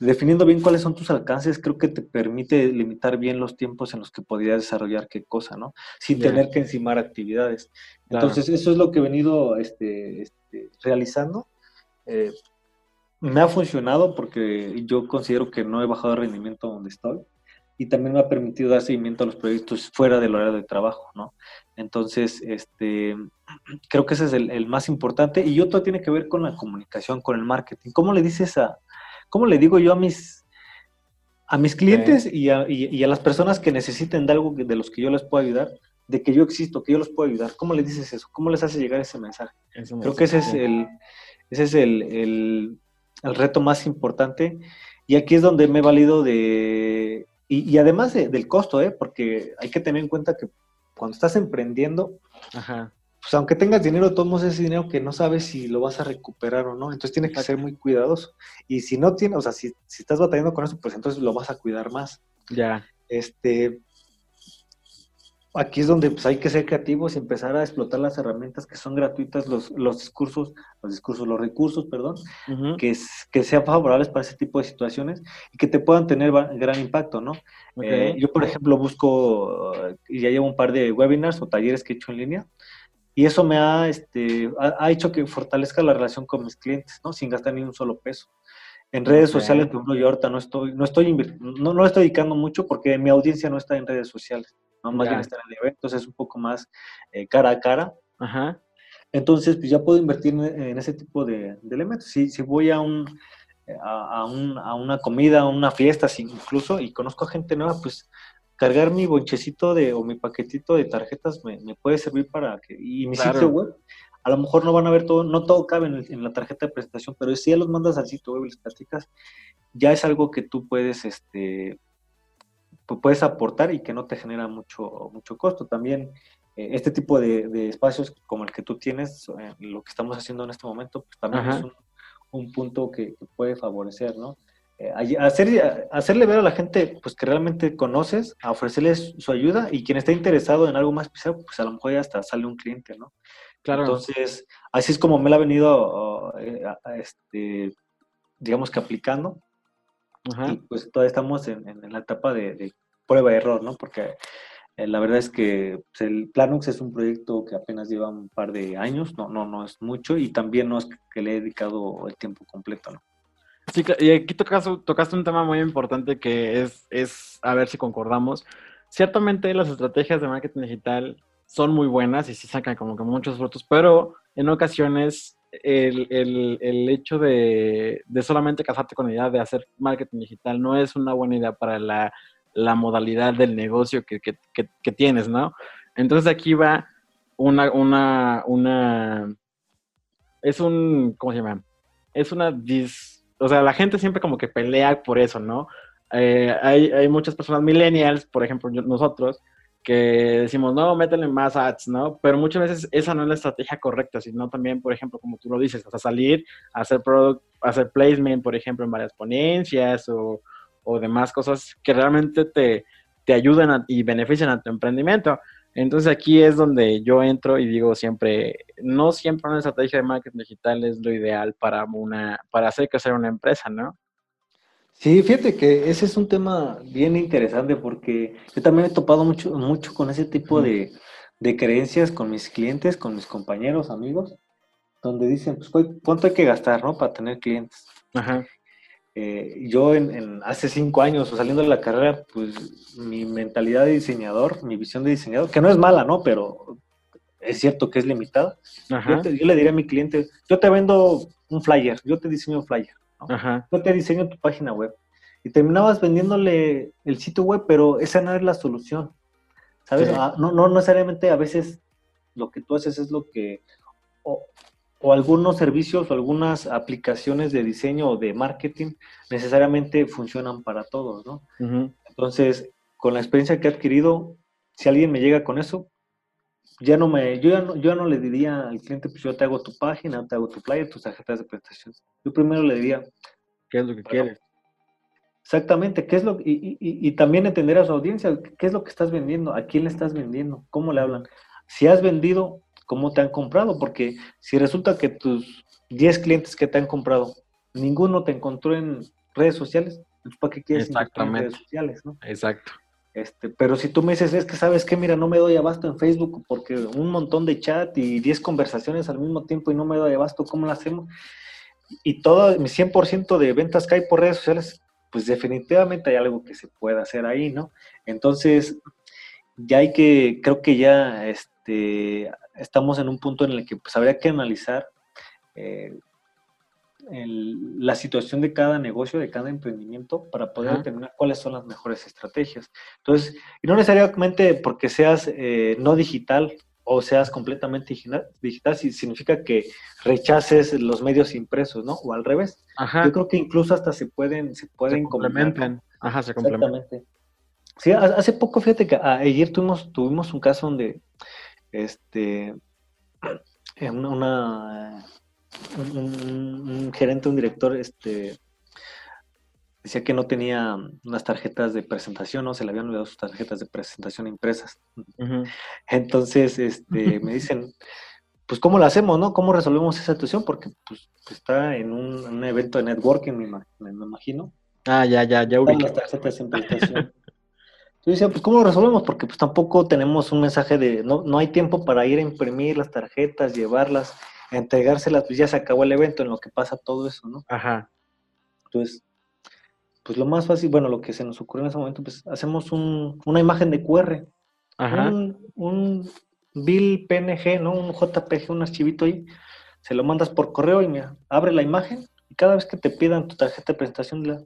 [0.00, 4.00] definiendo bien cuáles son tus alcances, creo que te permite limitar bien los tiempos en
[4.00, 5.74] los que podrías desarrollar qué cosa, ¿no?
[6.00, 7.70] Sin tener que encimar actividades.
[8.08, 11.46] Entonces, eso es lo que he venido este, este, realizando.
[12.06, 12.32] Eh,
[13.20, 17.20] me ha funcionado porque yo considero que no he bajado el rendimiento donde estoy
[17.76, 21.10] y también me ha permitido dar seguimiento a los proyectos fuera del horario de trabajo,
[21.14, 21.34] ¿no?
[21.76, 23.16] Entonces, este,
[23.90, 26.56] creo que ese es el, el más importante y otro tiene que ver con la
[26.56, 27.90] comunicación, con el marketing.
[27.92, 28.78] ¿Cómo le dices a,
[29.30, 30.44] ¿cómo le digo yo a mis,
[31.48, 34.90] a mis clientes y, a, y, a, las personas que necesiten de algo de los
[34.90, 35.70] que yo les puedo ayudar?
[36.06, 37.52] De que yo existo, que yo los puedo ayudar.
[37.56, 38.28] ¿Cómo les dices eso?
[38.32, 39.54] ¿Cómo les hace llegar ese mensaje?
[40.00, 40.86] Creo que ese es el,
[41.48, 42.78] ese es el, el,
[43.22, 44.58] el, reto más importante.
[45.06, 47.26] Y aquí es donde me he valido de...
[47.48, 48.90] Y, y además del costo, ¿eh?
[48.90, 50.48] porque hay que tener en cuenta que
[50.96, 52.18] cuando estás emprendiendo,
[52.52, 52.92] Ajá
[53.30, 56.66] pues aunque tengas dinero, todos ese dinero que no sabes si lo vas a recuperar
[56.66, 56.86] o no.
[56.86, 58.34] Entonces tienes que ser muy cuidadoso.
[58.66, 61.32] Y si no tienes, o sea, si, si estás batallando con eso, pues entonces lo
[61.32, 62.20] vas a cuidar más.
[62.50, 62.84] Ya.
[63.08, 63.78] Este,
[65.54, 68.76] aquí es donde pues, hay que ser creativos y empezar a explotar las herramientas que
[68.76, 72.16] son gratuitas, los, los discursos, los discursos, los recursos, perdón,
[72.78, 72.96] que,
[73.30, 77.20] que sean favorables para ese tipo de situaciones y que te puedan tener gran impacto,
[77.20, 77.32] ¿no?
[77.82, 79.72] Eh, yo, por ejemplo, busco,
[80.08, 82.46] y ya llevo un par de webinars o talleres que he hecho en línea,
[83.14, 87.12] y eso me ha, este, ha, hecho que fortalezca la relación con mis clientes, ¿no?
[87.12, 88.28] Sin gastar ni un solo peso.
[88.92, 92.34] En redes sociales, por ejemplo, yo ahorita no estoy, no estoy, no, no estoy dedicando
[92.34, 94.92] mucho porque mi audiencia no está en redes sociales, ¿no?
[94.92, 96.68] Más bien está en eventos, es un poco más
[97.12, 97.94] eh, cara a cara.
[98.18, 98.60] Ajá.
[99.12, 102.06] Entonces, pues ya puedo invertir en, ese tipo de, elementos.
[102.06, 103.06] Si, si voy a un,
[103.82, 108.08] a, un, a, una comida, a una fiesta, incluso, y conozco a gente nueva, pues
[108.60, 113.06] cargar mi bonchecito de, o mi paquetito de tarjetas me, puede servir para que, y
[113.06, 113.74] mi sitio web,
[114.22, 116.72] a lo mejor no van a ver todo, no todo cabe en, la tarjeta de
[116.72, 119.08] presentación, pero si ya los mandas al sitio web y les platicas,
[119.72, 121.80] ya es algo que tú puedes, este,
[123.00, 125.66] puedes aportar y que no te genera mucho, mucho costo.
[125.66, 126.10] También
[126.54, 130.44] eh, este tipo de, espacios como el que tú tienes, eh, lo que estamos haciendo
[130.44, 131.64] en este momento, pues también es
[132.30, 134.36] un, punto que, que, puede favorecer, ¿no?
[134.82, 139.68] Eh, hacer, hacerle ver a la gente pues que realmente conoces, a ofrecerles su ayuda
[139.70, 142.46] y quien esté interesado en algo más especial, pues a lo mejor ya hasta sale
[142.46, 143.12] un cliente, ¿no?
[143.62, 143.82] Claro.
[143.82, 146.62] Entonces, así es como me la ha venido, eh,
[146.96, 147.74] este,
[148.38, 149.42] digamos que aplicando.
[150.48, 152.72] Y pues todavía estamos en, la etapa de,
[153.06, 153.74] prueba y error, ¿no?
[153.74, 154.14] Porque
[154.78, 158.30] eh, la verdad es que pues, el Planux es un proyecto que apenas lleva un
[158.30, 161.40] par de años, no, no, no es mucho y también no es que le he
[161.40, 163.02] dedicado el tiempo completo, ¿no?
[163.72, 167.78] Sí, y aquí tocaste, tocaste un tema muy importante que es, es, a ver si
[167.78, 168.44] concordamos.
[168.88, 173.36] Ciertamente las estrategias de marketing digital son muy buenas y sí sacan como que muchos
[173.36, 179.30] frutos, pero en ocasiones el, el, el hecho de, de, solamente casarte con la idea
[179.30, 182.12] de hacer marketing digital no es una buena idea para la,
[182.54, 185.52] la modalidad del negocio que, que, que, tienes, ¿no?
[185.96, 186.88] Entonces aquí va
[187.36, 189.34] una, una, una,
[190.42, 191.62] es un, ¿cómo se llama?
[192.14, 195.68] Es una dis, o sea, la gente siempre como que pelea por eso, ¿no?
[196.12, 199.40] Eh, hay, hay, muchas personas millennials, por ejemplo, nosotros,
[199.82, 199.94] que
[200.42, 202.18] decimos, no, métele más ads, ¿no?
[202.22, 205.48] Pero muchas veces esa no es la estrategia correcta, sino también, por ejemplo, como tú
[205.48, 210.42] lo dices, sea, salir, hacer product, hacer placement, por ejemplo, en varias ponencias o,
[210.84, 212.84] o demás cosas que realmente te,
[213.24, 215.40] te ayudan y benefician a tu emprendimiento.
[215.74, 220.38] Entonces aquí es donde yo entro y digo siempre, no siempre una estrategia de marketing
[220.38, 223.96] digital es lo ideal para una, para hacer crecer una empresa, ¿no?
[224.92, 229.54] Sí, fíjate que ese es un tema bien interesante porque yo también he topado mucho,
[229.54, 230.92] mucho con ese tipo de,
[231.38, 234.36] de creencias con mis clientes, con mis compañeros, amigos,
[235.02, 236.98] donde dicen, pues, ¿cuánto hay que gastar, no?
[236.98, 237.86] Para tener clientes.
[238.12, 238.44] Ajá.
[239.14, 243.92] Eh, yo en, hace cinco años, o saliendo de la carrera, pues mi mentalidad de
[243.92, 246.22] diseñador, mi visión de diseñador, que no es mala, ¿no?
[246.22, 246.78] Pero
[247.40, 248.58] es cierto que es limitada.
[248.88, 252.66] Yo, le diría a mi cliente, yo te vendo un flyer, yo te diseño un
[252.66, 253.66] flyer, ¿no?
[253.70, 254.94] yo te diseño tu página web.
[255.42, 259.12] Y terminabas vendiéndole el sitio web, pero esa no es la solución.
[259.84, 260.10] ¿Sabes?
[260.14, 261.80] Ah, no, no necesariamente a veces
[262.34, 263.62] lo que tú haces es lo que,
[264.22, 264.44] o
[265.02, 268.92] algunos servicios o algunas aplicaciones de diseño o de marketing
[269.30, 271.42] necesariamente funcionan para todos, ¿no?
[272.06, 274.36] Entonces, con la experiencia que he adquirido,
[274.72, 275.90] si alguien me llega con eso,
[276.80, 279.44] ya no me, yo ya no, yo no le diría al cliente, pues yo te
[279.44, 281.94] hago tu página, te hago tu flyer, tus tarjetas de prestación.
[282.24, 283.02] Yo primero le diría,
[283.70, 284.38] ¿qué es lo que quieres?
[285.42, 288.84] Exactamente, ¿qué es lo y, y, y, también entender a su audiencia, qué es lo
[288.84, 291.24] que estás vendiendo, a quién le estás vendiendo, cómo le hablan.
[291.66, 296.66] Si has vendido, cómo te han comprado, porque si resulta que tus 10 clientes que
[296.66, 297.36] te han comprado,
[297.72, 302.04] ninguno te encontró en redes sociales, pues, ¿para qué quieres en redes sociales?
[302.04, 302.18] ¿no?
[302.26, 302.72] Exacto.
[303.14, 305.86] Este, pero si tú me dices, es que sabes que, mira, no me doy abasto
[305.86, 309.84] en Facebook porque un montón de chat y 10 conversaciones al mismo tiempo y no
[309.84, 311.08] me doy abasto, ¿cómo lo hacemos?
[312.02, 316.42] Y todo mi 100% de ventas que hay por redes sociales, pues definitivamente hay algo
[316.42, 317.70] que se puede hacer ahí, ¿no?
[318.04, 318.78] Entonces,
[319.56, 321.28] ya hay que, creo que ya
[321.60, 324.86] este, estamos en un punto en el que pues, habría que analizar
[325.54, 325.98] eh,
[327.10, 332.06] la situación de cada negocio, de cada emprendimiento, para poder determinar cuáles son las mejores
[332.06, 332.70] estrategias.
[332.98, 337.94] Entonces, y no necesariamente porque seas eh, no digital o seas completamente
[338.42, 339.70] digital, significa que
[340.04, 341.94] rechaces los medios impresos, ¿no?
[341.94, 342.64] O al revés.
[343.04, 345.82] Yo creo que incluso hasta se pueden, se pueden se complementan.
[346.00, 347.02] Ajá, se complementan.
[347.78, 351.00] Sí, hace poco, fíjate que ayer tuvimos, tuvimos un caso donde
[351.72, 352.54] este,
[353.80, 355.06] una,
[355.78, 358.38] un, gerente, un director, este,
[359.82, 362.54] decía que no tenía unas tarjetas de presentación, ¿no?
[362.54, 364.78] Se le habían olvidado sus tarjetas de presentación impresas.
[365.88, 367.72] Entonces, este, me dicen,
[368.46, 369.32] pues, ¿cómo lo hacemos, no?
[369.32, 370.44] ¿Cómo resolvemos esa situación?
[370.44, 373.46] Porque, pues, está en un, evento de networking, me,
[373.78, 374.52] me, imagino.
[374.86, 375.82] Ah, ya, ya, ya ubiqué.
[375.82, 377.12] las tarjetas de presentación.
[378.04, 379.02] Yo decía, pues ¿cómo lo resolvemos?
[379.02, 382.78] Porque pues tampoco tenemos un mensaje de, no, no hay tiempo para ir a imprimir
[382.78, 384.14] las tarjetas, llevarlas,
[384.50, 387.44] entregárselas, pues ya se acabó el evento en lo que pasa todo eso, ¿no?
[387.48, 387.90] Ajá.
[388.66, 389.04] Entonces,
[390.02, 392.72] pues lo más fácil, bueno, lo que se nos ocurrió en ese momento, pues hacemos
[392.72, 394.26] un, una imagen de QR,
[394.78, 395.10] Ajá.
[395.10, 396.10] Un, un
[396.54, 397.72] bill PNG, ¿no?
[397.72, 399.26] Un JPG, un archivito ahí,
[399.82, 402.88] se lo mandas por correo y mira, abre la imagen y cada vez que te
[402.88, 404.42] pidan tu tarjeta de presentación, la,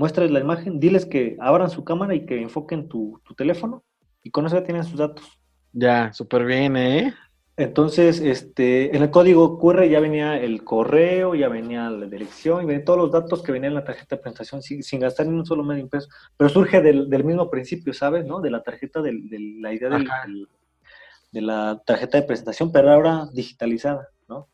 [0.00, 3.84] muéstrales la imagen, diles que abran su cámara y que enfoquen tu, teléfono
[4.22, 5.38] y con eso ya tienen sus datos.
[5.72, 7.14] Ya, súper bien, ¿eh?
[7.58, 12.64] Entonces, este, en el código QR ya venía el correo, ya venía la dirección, y
[12.64, 15.44] venían todos los datos que venían en la tarjeta de presentación sin, gastar ni un
[15.44, 16.08] solo medio impreso.
[16.34, 18.24] Pero surge del, mismo principio, ¿sabes?
[18.24, 18.40] ¿No?
[18.40, 19.12] De la tarjeta, de
[19.60, 19.90] la idea
[21.32, 24.48] de la tarjeta de presentación, pero ahora digitalizada, ¿no?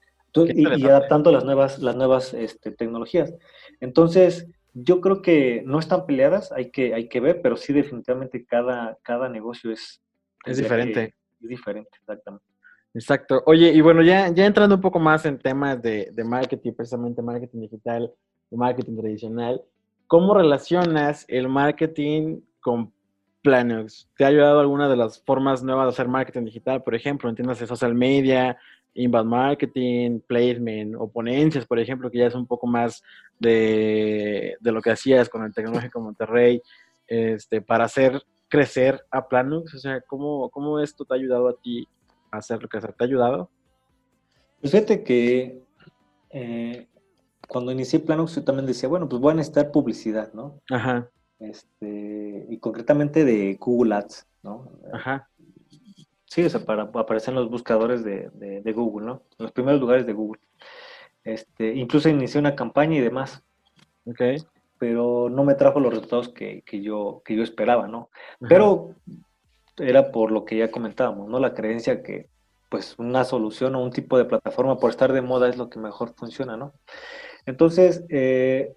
[0.44, 3.32] y, adaptando las nuevas, las nuevas este, tecnologías.
[3.80, 8.44] Entonces, yo creo que no están peleadas, hay que, hay que ver, pero sí definitivamente
[8.44, 10.02] cada, cada negocio es...
[10.44, 11.14] Es diferente.
[11.40, 12.46] Es diferente, exactamente.
[12.92, 13.42] Exacto.
[13.46, 17.22] Oye, y bueno, ya, ya entrando un poco más en temas de, de marketing, precisamente
[17.22, 18.12] marketing digital
[18.50, 19.62] y marketing tradicional,
[20.06, 22.92] ¿cómo relacionas el marketing con
[23.42, 24.10] Planox?
[24.16, 27.34] ¿Te ha ayudado alguna de las formas nuevas de hacer marketing digital, por ejemplo, en
[27.34, 28.58] tiendas de social media,
[28.96, 33.02] inbound marketing, placement o ponencias, por ejemplo, que ya es un poco más
[33.38, 36.60] de, lo que hacías con el Tecnológico Monterrey,
[37.06, 39.74] este, para hacer crecer a Planux?
[39.74, 41.86] O sea, ¿cómo, ¿cómo esto te ha ayudado a ti
[42.30, 43.50] a hacer lo que ¿Te ha ayudado?
[44.60, 45.62] Pues fíjate que
[46.30, 46.88] eh,
[47.46, 50.60] cuando inicié Planux yo también decía, bueno, pues voy a necesitar publicidad, ¿no?
[50.70, 51.08] Ajá.
[51.38, 54.70] Este, y concretamente de Google Ads, ¿no?
[54.92, 55.28] Ajá.
[56.36, 59.22] Sí, o sea, para aparecer en los buscadores de, Google, ¿no?
[59.38, 60.38] En los primeros lugares de Google.
[61.24, 63.42] Este, incluso inicié una campaña y demás.
[64.04, 64.20] Ok.
[64.76, 68.10] Pero no me trajo los resultados que, yo, que yo esperaba, ¿no?
[68.38, 68.90] Pero
[69.78, 71.40] era por lo que ya comentábamos, ¿no?
[71.40, 72.28] La creencia que,
[72.68, 75.78] pues, una solución o un tipo de plataforma por estar de moda es lo que
[75.78, 76.74] mejor funciona, ¿no?
[77.46, 78.74] Entonces, eh,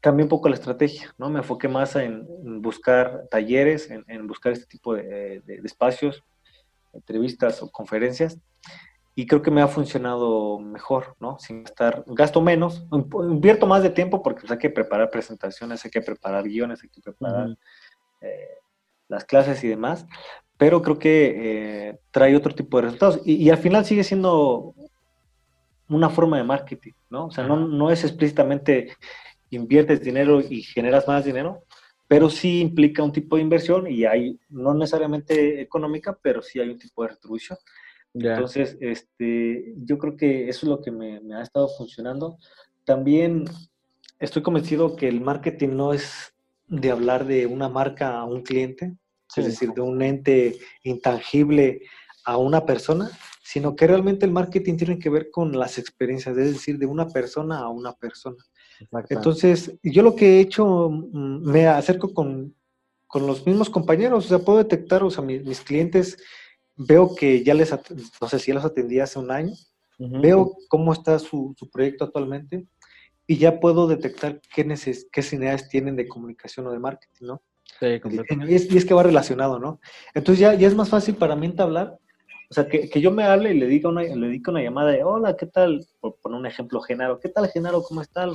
[0.00, 1.30] cambié un poco la estrategia, ¿no?
[1.30, 2.26] Me enfoqué más en,
[2.60, 6.22] buscar talleres, en, buscar este tipo de, espacios,
[6.92, 8.38] entrevistas o conferencias,
[9.14, 11.38] y creo que me ha funcionado mejor, ¿no?
[11.38, 15.90] Sin estar, gasto menos, invierto más de tiempo porque pues, hay que preparar presentaciones, hay
[15.90, 17.56] que preparar guiones, hay que preparar
[18.20, 18.58] eh,
[19.08, 20.06] las clases y demás,
[20.56, 23.20] pero creo que eh, trae otro tipo de resultados.
[23.24, 24.74] Y, y, al final sigue siendo
[25.88, 27.26] una forma de marketing, ¿no?
[27.26, 28.96] O sea, no, no es explícitamente
[29.50, 31.64] inviertes dinero y generas más dinero,
[32.10, 36.68] pero sí implica un tipo de inversión y hay, no necesariamente económica, pero sí hay
[36.68, 37.56] un tipo de retribución.
[38.12, 42.36] Entonces, este, yo creo que eso es lo que me, ha estado funcionando.
[42.84, 43.44] También
[44.18, 46.34] estoy convencido que el marketing no es
[46.66, 48.96] de hablar de una marca a un cliente,
[49.36, 51.82] es decir, de un ente intangible
[52.24, 53.08] a una persona,
[53.44, 57.06] sino que realmente el marketing tiene que ver con las experiencias, es decir, de una
[57.06, 58.44] persona a una persona.
[59.08, 62.54] Entonces, yo lo que he hecho, mm, me acerco con,
[63.12, 66.16] los mismos compañeros, o sea, puedo detectar, o sea, mis, clientes,
[66.76, 67.72] veo que ya les,
[68.20, 69.52] no sé si ya los atendí hace un año,
[69.98, 72.66] veo cómo está su, proyecto actualmente
[73.26, 77.42] y ya puedo detectar qué, neces qué necesidades tienen de comunicación o de marketing, ¿no?
[77.80, 78.00] Sí,
[78.48, 79.80] y es, y es que va relacionado, ¿no?
[80.14, 81.98] Entonces ya, ya es más fácil para mí entablar
[82.50, 84.90] o sea, que, que, yo me hable y le diga una, le dedique una llamada
[84.90, 85.86] de, hola, ¿qué tal?
[86.00, 87.80] Por poner un ejemplo, Genaro, ¿qué tal, Genaro?
[87.82, 88.28] ¿Cómo estás?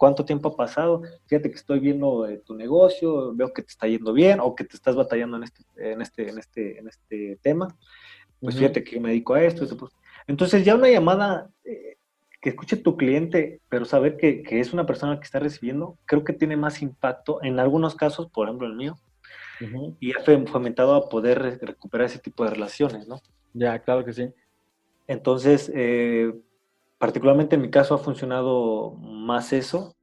[0.00, 1.02] ¿Cuánto tiempo ha pasado?
[1.26, 4.64] Fíjate que estoy viendo eh, tu negocio, veo que te está yendo bien o que
[4.64, 7.76] te estás batallando en este, en este, en este, en este tema.
[8.40, 9.66] Pues fíjate que me dedico a esto.
[9.76, 9.92] Pues.
[10.26, 11.98] Entonces ya una llamada eh,
[12.40, 16.24] que escuche tu cliente, pero saber que, que, es una persona que está recibiendo, creo
[16.24, 18.96] que tiene más impacto en algunos casos, por ejemplo el mío,
[20.00, 23.20] y ha fomentado a poder recuperar ese tipo de relaciones, ¿no?
[23.52, 24.32] Ya, claro que sí.
[25.06, 26.32] Entonces, eh,
[27.00, 29.96] particularmente en mi caso ha funcionado más eso,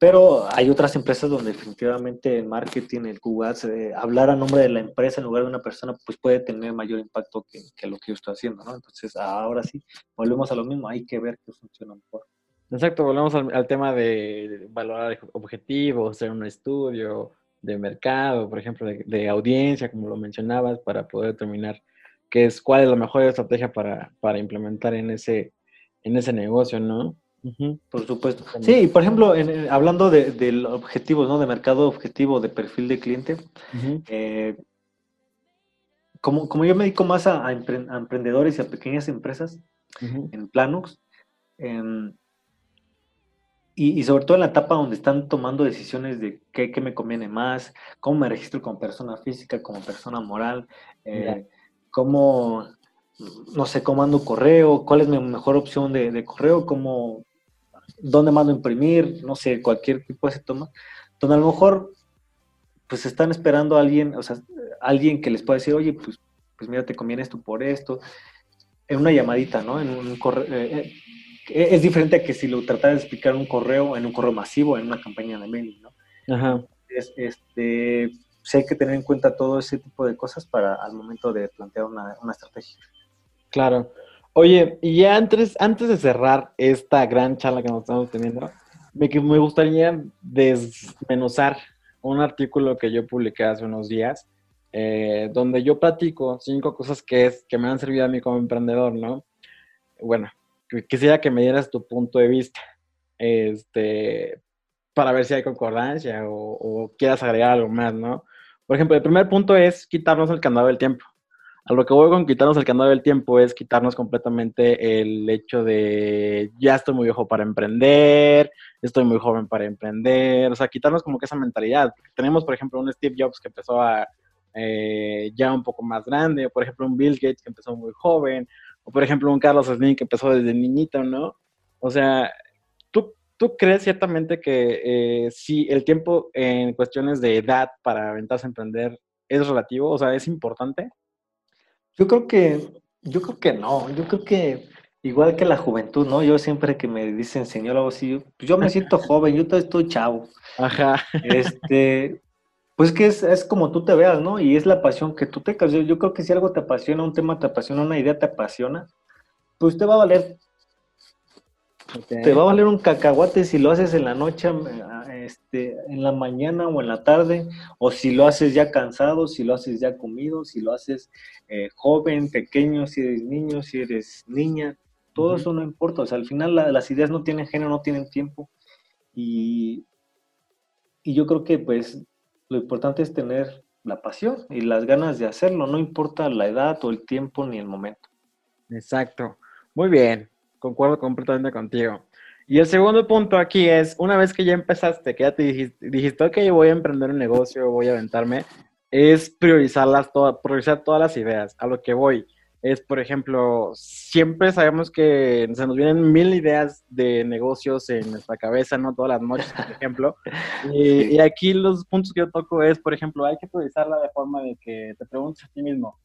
[0.00, 4.68] pero hay otras empresas donde definitivamente el marketing, el Google eh, hablar a nombre de
[4.68, 8.08] la empresa en lugar de una persona, pues puede tener mayor impacto que, lo que
[8.08, 8.74] yo estoy haciendo, ¿no?
[8.74, 9.80] Entonces, ahora sí,
[10.16, 12.26] volvemos a lo mismo, hay que ver qué funciona mejor.
[12.70, 17.32] Exacto, volvemos al, al tema de valorar objetivos, hacer un estudio,
[17.62, 21.82] de mercado, por ejemplo, de, audiencia, como lo mencionabas, para poder determinar
[22.30, 25.52] qué es, cuál es la mejor estrategia para, para implementar en ese,
[26.02, 27.16] en ese negocio, ¿no?
[27.88, 28.44] Por supuesto.
[28.60, 29.34] Sí, por ejemplo,
[29.70, 31.38] hablando de, del objetivo, ¿no?
[31.38, 33.36] De mercado objetivo, de perfil de cliente,
[34.08, 34.56] eh,
[36.20, 39.58] como, como yo me dedico más a, emprendedores y a pequeñas empresas
[40.00, 41.00] en Planux,
[41.56, 42.12] em,
[43.74, 47.28] y, sobre todo en la etapa donde están tomando decisiones de qué, qué, me conviene
[47.28, 50.66] más, cómo me registro como persona física, como persona moral,
[51.06, 51.46] eh,
[51.90, 52.66] cómo,
[53.54, 57.24] no sé, cómo mando correo, cuál es mi mejor opción de, de, correo, cómo,
[57.98, 60.70] dónde mando imprimir, no sé, cualquier tipo de toma,
[61.18, 61.92] donde a lo mejor
[62.86, 64.36] pues están esperando a alguien, o sea,
[64.80, 66.18] alguien que les pueda decir, oye, pues,
[66.58, 68.00] pues mira, te conviene esto por esto,
[68.88, 69.80] en una llamadita, ¿no?
[69.80, 70.92] En un correo, eh, eh,
[71.48, 74.32] e-, es diferente a que si lo tratara de explicar un correo, en un correo
[74.32, 75.92] masivo, en una campaña de mailing, ¿no?
[76.34, 76.64] Ajá.
[76.88, 78.10] este,
[78.40, 81.48] pues hay que tener en cuenta todo ese tipo de cosas para al momento de
[81.48, 82.76] plantear una, estrategia.
[83.50, 83.92] Claro.
[84.32, 88.50] Oye, y ya antes, antes de cerrar esta gran charla que nos estamos teniendo,
[88.94, 91.58] me, me gustaría desmenuzar
[92.02, 94.28] un artículo que yo publiqué hace unos días,
[94.72, 98.38] eh, donde yo platico cinco cosas que, es, que me han servido a mí como
[98.38, 99.24] emprendedor, ¿no?
[100.00, 100.30] Bueno,
[100.88, 102.60] quisiera que me dieras tu punto de vista,
[103.18, 104.40] este,
[104.94, 108.24] para ver si hay concordancia o, quieras agregar algo más, ¿no?
[108.66, 111.04] Por ejemplo, el primer punto es quitarnos el candado del tiempo.
[111.70, 115.62] A lo que voy con quitarnos el candado del tiempo es quitarnos completamente el hecho
[115.62, 118.50] de ya estoy muy viejo para emprender,
[118.82, 121.94] estoy muy joven para emprender, o sea, quitarnos como que esa mentalidad.
[122.16, 124.04] Tenemos, por ejemplo, un Steve Jobs que empezó a,
[124.52, 127.92] eh, ya un poco más grande, o por ejemplo un Bill Gates que empezó muy
[127.94, 128.48] joven,
[128.82, 131.36] o por ejemplo, un Carlos Slim que empezó desde niñito, ¿no?
[131.78, 132.32] O sea,
[132.90, 138.44] ¿tú, tú crees ciertamente que eh, si el tiempo en cuestiones de edad para aventarse
[138.44, 138.98] a emprender
[139.28, 139.88] es relativo?
[139.88, 140.90] O sea, ¿es importante?
[142.00, 142.66] Yo creo que,
[143.02, 143.90] yo creo que no.
[143.90, 144.70] Yo creo que
[145.02, 146.22] igual que la juventud, ¿no?
[146.22, 149.66] Yo siempre que me dicen señor algo así, pues yo me siento joven, yo todavía
[149.66, 150.26] estoy chavo.
[150.56, 151.04] Ajá.
[151.22, 152.22] Este,
[152.74, 154.40] pues que es, como tú te veas, ¿no?
[154.40, 157.02] Y es la pasión que tú te Yo, yo creo que si algo te apasiona,
[157.02, 158.86] un tema te apasiona, una idea te apasiona,
[159.58, 160.38] pues te va a valer.
[162.08, 164.50] Te va a valer un cacahuate si lo haces en la noche,
[165.12, 169.44] este, en la mañana o en la tarde, o si lo haces ya cansado, si
[169.44, 171.10] lo haces ya comido, si lo haces
[171.48, 174.78] eh, joven, pequeño, si eres niño, si eres niña,
[175.14, 176.02] todo eso no importa.
[176.02, 178.50] O sea, al final las ideas no tienen género, no tienen tiempo.
[179.12, 179.86] Y
[181.02, 182.02] y yo creo que pues
[182.48, 186.78] lo importante es tener la pasión y las ganas de hacerlo, no importa la edad
[186.84, 188.08] o el tiempo ni el momento.
[188.68, 189.38] Exacto.
[189.74, 190.29] Muy bien,
[190.60, 192.04] concuerdo completamente contigo.
[192.46, 195.90] Y el segundo punto aquí es, una vez que ya empezaste, que ya te dijiste,
[195.90, 198.44] dijiste ok, voy a emprender un negocio, voy a aventarme,
[198.90, 201.54] es priorizarlas todas, priorizar todas las ideas.
[201.58, 202.26] A lo que voy
[202.62, 208.36] es, por ejemplo, siempre sabemos que se nos vienen mil ideas de negocios en nuestra
[208.36, 208.94] cabeza, ¿no?
[208.94, 210.16] Todas las noches, por ejemplo.
[210.74, 214.10] Y, y, aquí los puntos que yo toco es, por ejemplo, hay que priorizarla de
[214.10, 215.98] forma de que te preguntes a ti mismo,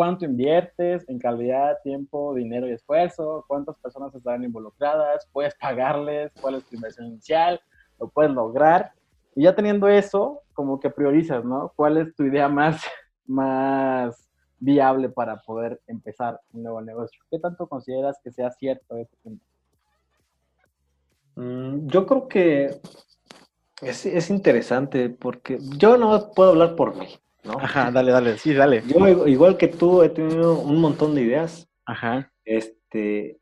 [0.00, 3.44] ¿cuánto inviertes en calidad, tiempo, dinero y esfuerzo?
[3.46, 5.28] ¿Cuántas personas están involucradas?
[5.30, 6.32] ¿Puedes pagarles?
[6.40, 7.60] ¿Cuál es tu inversión inicial?
[7.98, 8.92] ¿Lo puedes lograr?
[9.36, 11.74] Y ya teniendo eso, como que priorizas, ¿no?
[11.76, 12.82] ¿Cuál es tu idea más,
[13.26, 14.26] más
[14.58, 17.22] viable para poder empezar un nuevo negocio.
[17.30, 19.44] ¿Qué tanto consideras que sea cierto este punto?
[21.34, 22.80] Mm, yo creo que
[23.82, 27.08] es, interesante porque yo no puedo hablar por mí,
[27.44, 27.52] ¿no?
[27.60, 28.82] Ajá, dale, dale, sí, dale.
[28.86, 31.68] Yo, igual que tú, he tenido un montón de ideas.
[31.86, 32.32] Ajá.
[32.44, 33.40] Este,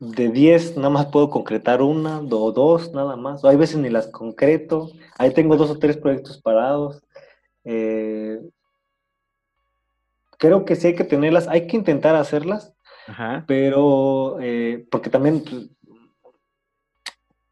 [0.00, 3.44] de 10 nada más puedo concretar una o dos nada más.
[3.44, 4.90] Hay veces ni las concreto.
[5.18, 7.02] Ahí tengo dos o tres proyectos parados.
[7.64, 8.40] Eh,
[10.38, 12.72] creo que sí hay que tenerlas, hay que intentar hacerlas,
[13.46, 15.68] pero eh, porque también pues,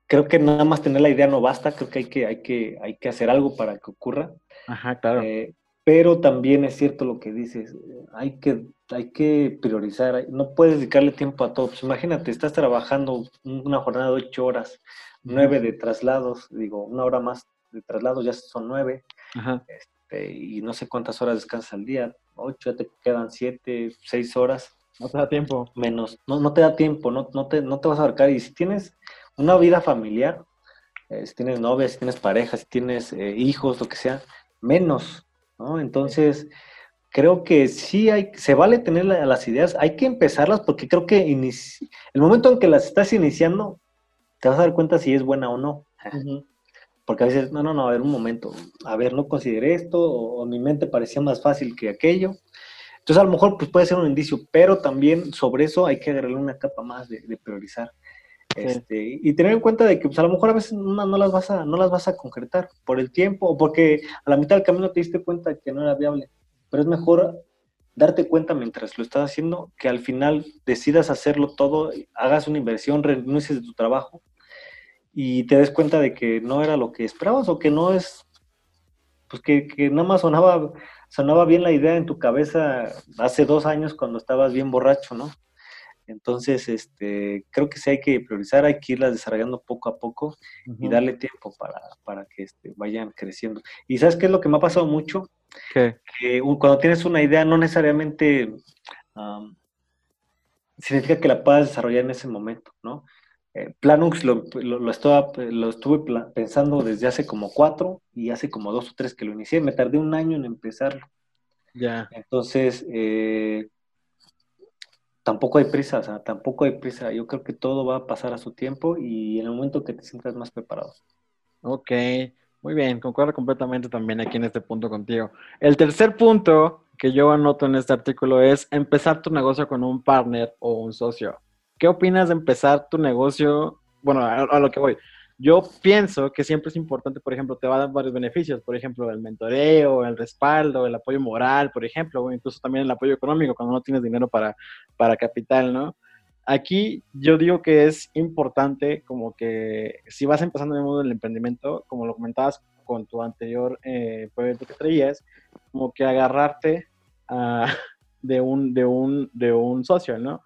[0.07, 2.79] creo que nada más tener la idea no basta, creo que hay que, hay que,
[2.81, 4.33] hay que hacer algo para que ocurra.
[4.69, 5.23] Ajá, claro.
[5.23, 7.75] Eh, pero también es cierto lo que dices,
[8.13, 11.69] hay que, hay que priorizar, no puedes dedicarle tiempo a todo.
[11.69, 14.81] Pues imagínate, estás trabajando una jornada de ocho horas,
[15.23, 19.05] nueve de traslados, digo, una hora más de traslados ya son nueve.
[19.35, 19.65] Ajá.
[19.67, 24.37] Este, y no sé cuántas horas descansas al día, ocho, ya te quedan siete, seis
[24.37, 24.75] horas.
[25.01, 25.71] No te da tiempo.
[25.75, 28.29] Menos, no, no te da tiempo, no, no, te, no te vas a abarcar.
[28.29, 28.95] Y si tienes
[29.37, 30.45] una vida familiar,
[31.09, 34.21] eh, si tienes novia, si tienes pareja, si tienes eh, hijos, lo que sea,
[34.61, 35.27] menos,
[35.59, 35.81] ¿no?
[35.81, 36.49] Entonces,
[37.11, 41.31] creo que sí hay, se vale tener las ideas, hay que empezarlas porque creo que
[41.33, 43.81] el momento en que las estás iniciando,
[44.41, 45.85] te vas a dar cuenta si es buena o no.
[47.05, 48.53] Porque a veces, no, no, no, a ver, un momento,
[48.85, 52.33] a ver, no consideré esto, o, mi mente parecía más fácil que aquello.
[52.99, 56.11] Entonces, a lo mejor pues, puede ser un indicio, pero también sobre eso hay que
[56.11, 57.93] agarrarle una capa más de, priorizar.
[58.65, 61.19] Este, y tener en cuenta de que pues, a lo mejor a veces no, no,
[61.19, 64.37] las vas a, no las vas a concretar por el tiempo o porque a la
[64.37, 66.31] mitad del camino te diste cuenta que no era viable.
[66.71, 67.45] Pero es mejor
[67.95, 73.03] darte cuenta mientras lo estás haciendo que al final decidas hacerlo todo, hagas una inversión,
[73.03, 74.23] renuncies de tu trabajo
[75.13, 78.25] y te des cuenta de que no era lo que esperabas o que no es,
[79.29, 80.73] pues que, que nada más sonaba,
[81.09, 85.31] sonaba bien la idea en tu cabeza hace dos años cuando estabas bien borracho, ¿no?
[86.09, 90.37] Entonces, este, creo que sí hay que priorizar, hay que irlas desarrollando poco a poco
[90.79, 93.61] y darle tiempo para, para que este, vayan creciendo.
[93.87, 95.31] ¿Y sabes qué es lo que me ha pasado mucho?
[95.73, 98.53] Que cuando tienes una idea, no necesariamente
[100.79, 103.05] significa que la puedas desarrollar en ese momento, ¿no?
[103.55, 108.73] Eh, Planux lo, lo, estaba, lo estuve pensando desde hace como cuatro y hace como
[108.73, 109.61] dos o tres que lo inicié.
[109.61, 111.07] Me tardé un año en empezarlo.
[111.75, 112.09] Ya.
[112.13, 113.69] Entonces, eh,
[115.29, 117.13] tampoco hay prisa, o sea, tampoco hay prisa.
[117.13, 119.93] Yo creo que todo va a pasar a su tiempo y en el momento que
[119.93, 120.95] te sientas más preparado.
[121.61, 121.91] Ok,
[122.63, 125.31] muy bien, concuerdo completamente también aquí en este punto contigo.
[125.61, 130.03] El tercer punto que yo anoto en este artículo es empezar tu negocio con un
[130.03, 131.39] partner o un socio.
[131.79, 133.83] ¿Qué opinas de empezar tu negocio?
[134.01, 134.97] Bueno, a, lo que voy.
[135.41, 138.75] Yo pienso que siempre es importante, por ejemplo, te va a dar varios beneficios, por
[138.75, 143.15] ejemplo, el mentoreo, el respaldo, el apoyo moral, por ejemplo, o incluso también el apoyo
[143.15, 144.57] económico cuando no tienes dinero para,
[144.97, 145.95] para capital, ¿no?
[146.45, 151.13] Aquí yo digo que es importante como que si vas empezando en el mundo del
[151.13, 155.25] emprendimiento, como lo comentabas con tu anterior eh, proyecto que traías,
[155.71, 156.89] como que agarrarte
[158.23, 160.43] de, un, de, un, de un socio, ¿no?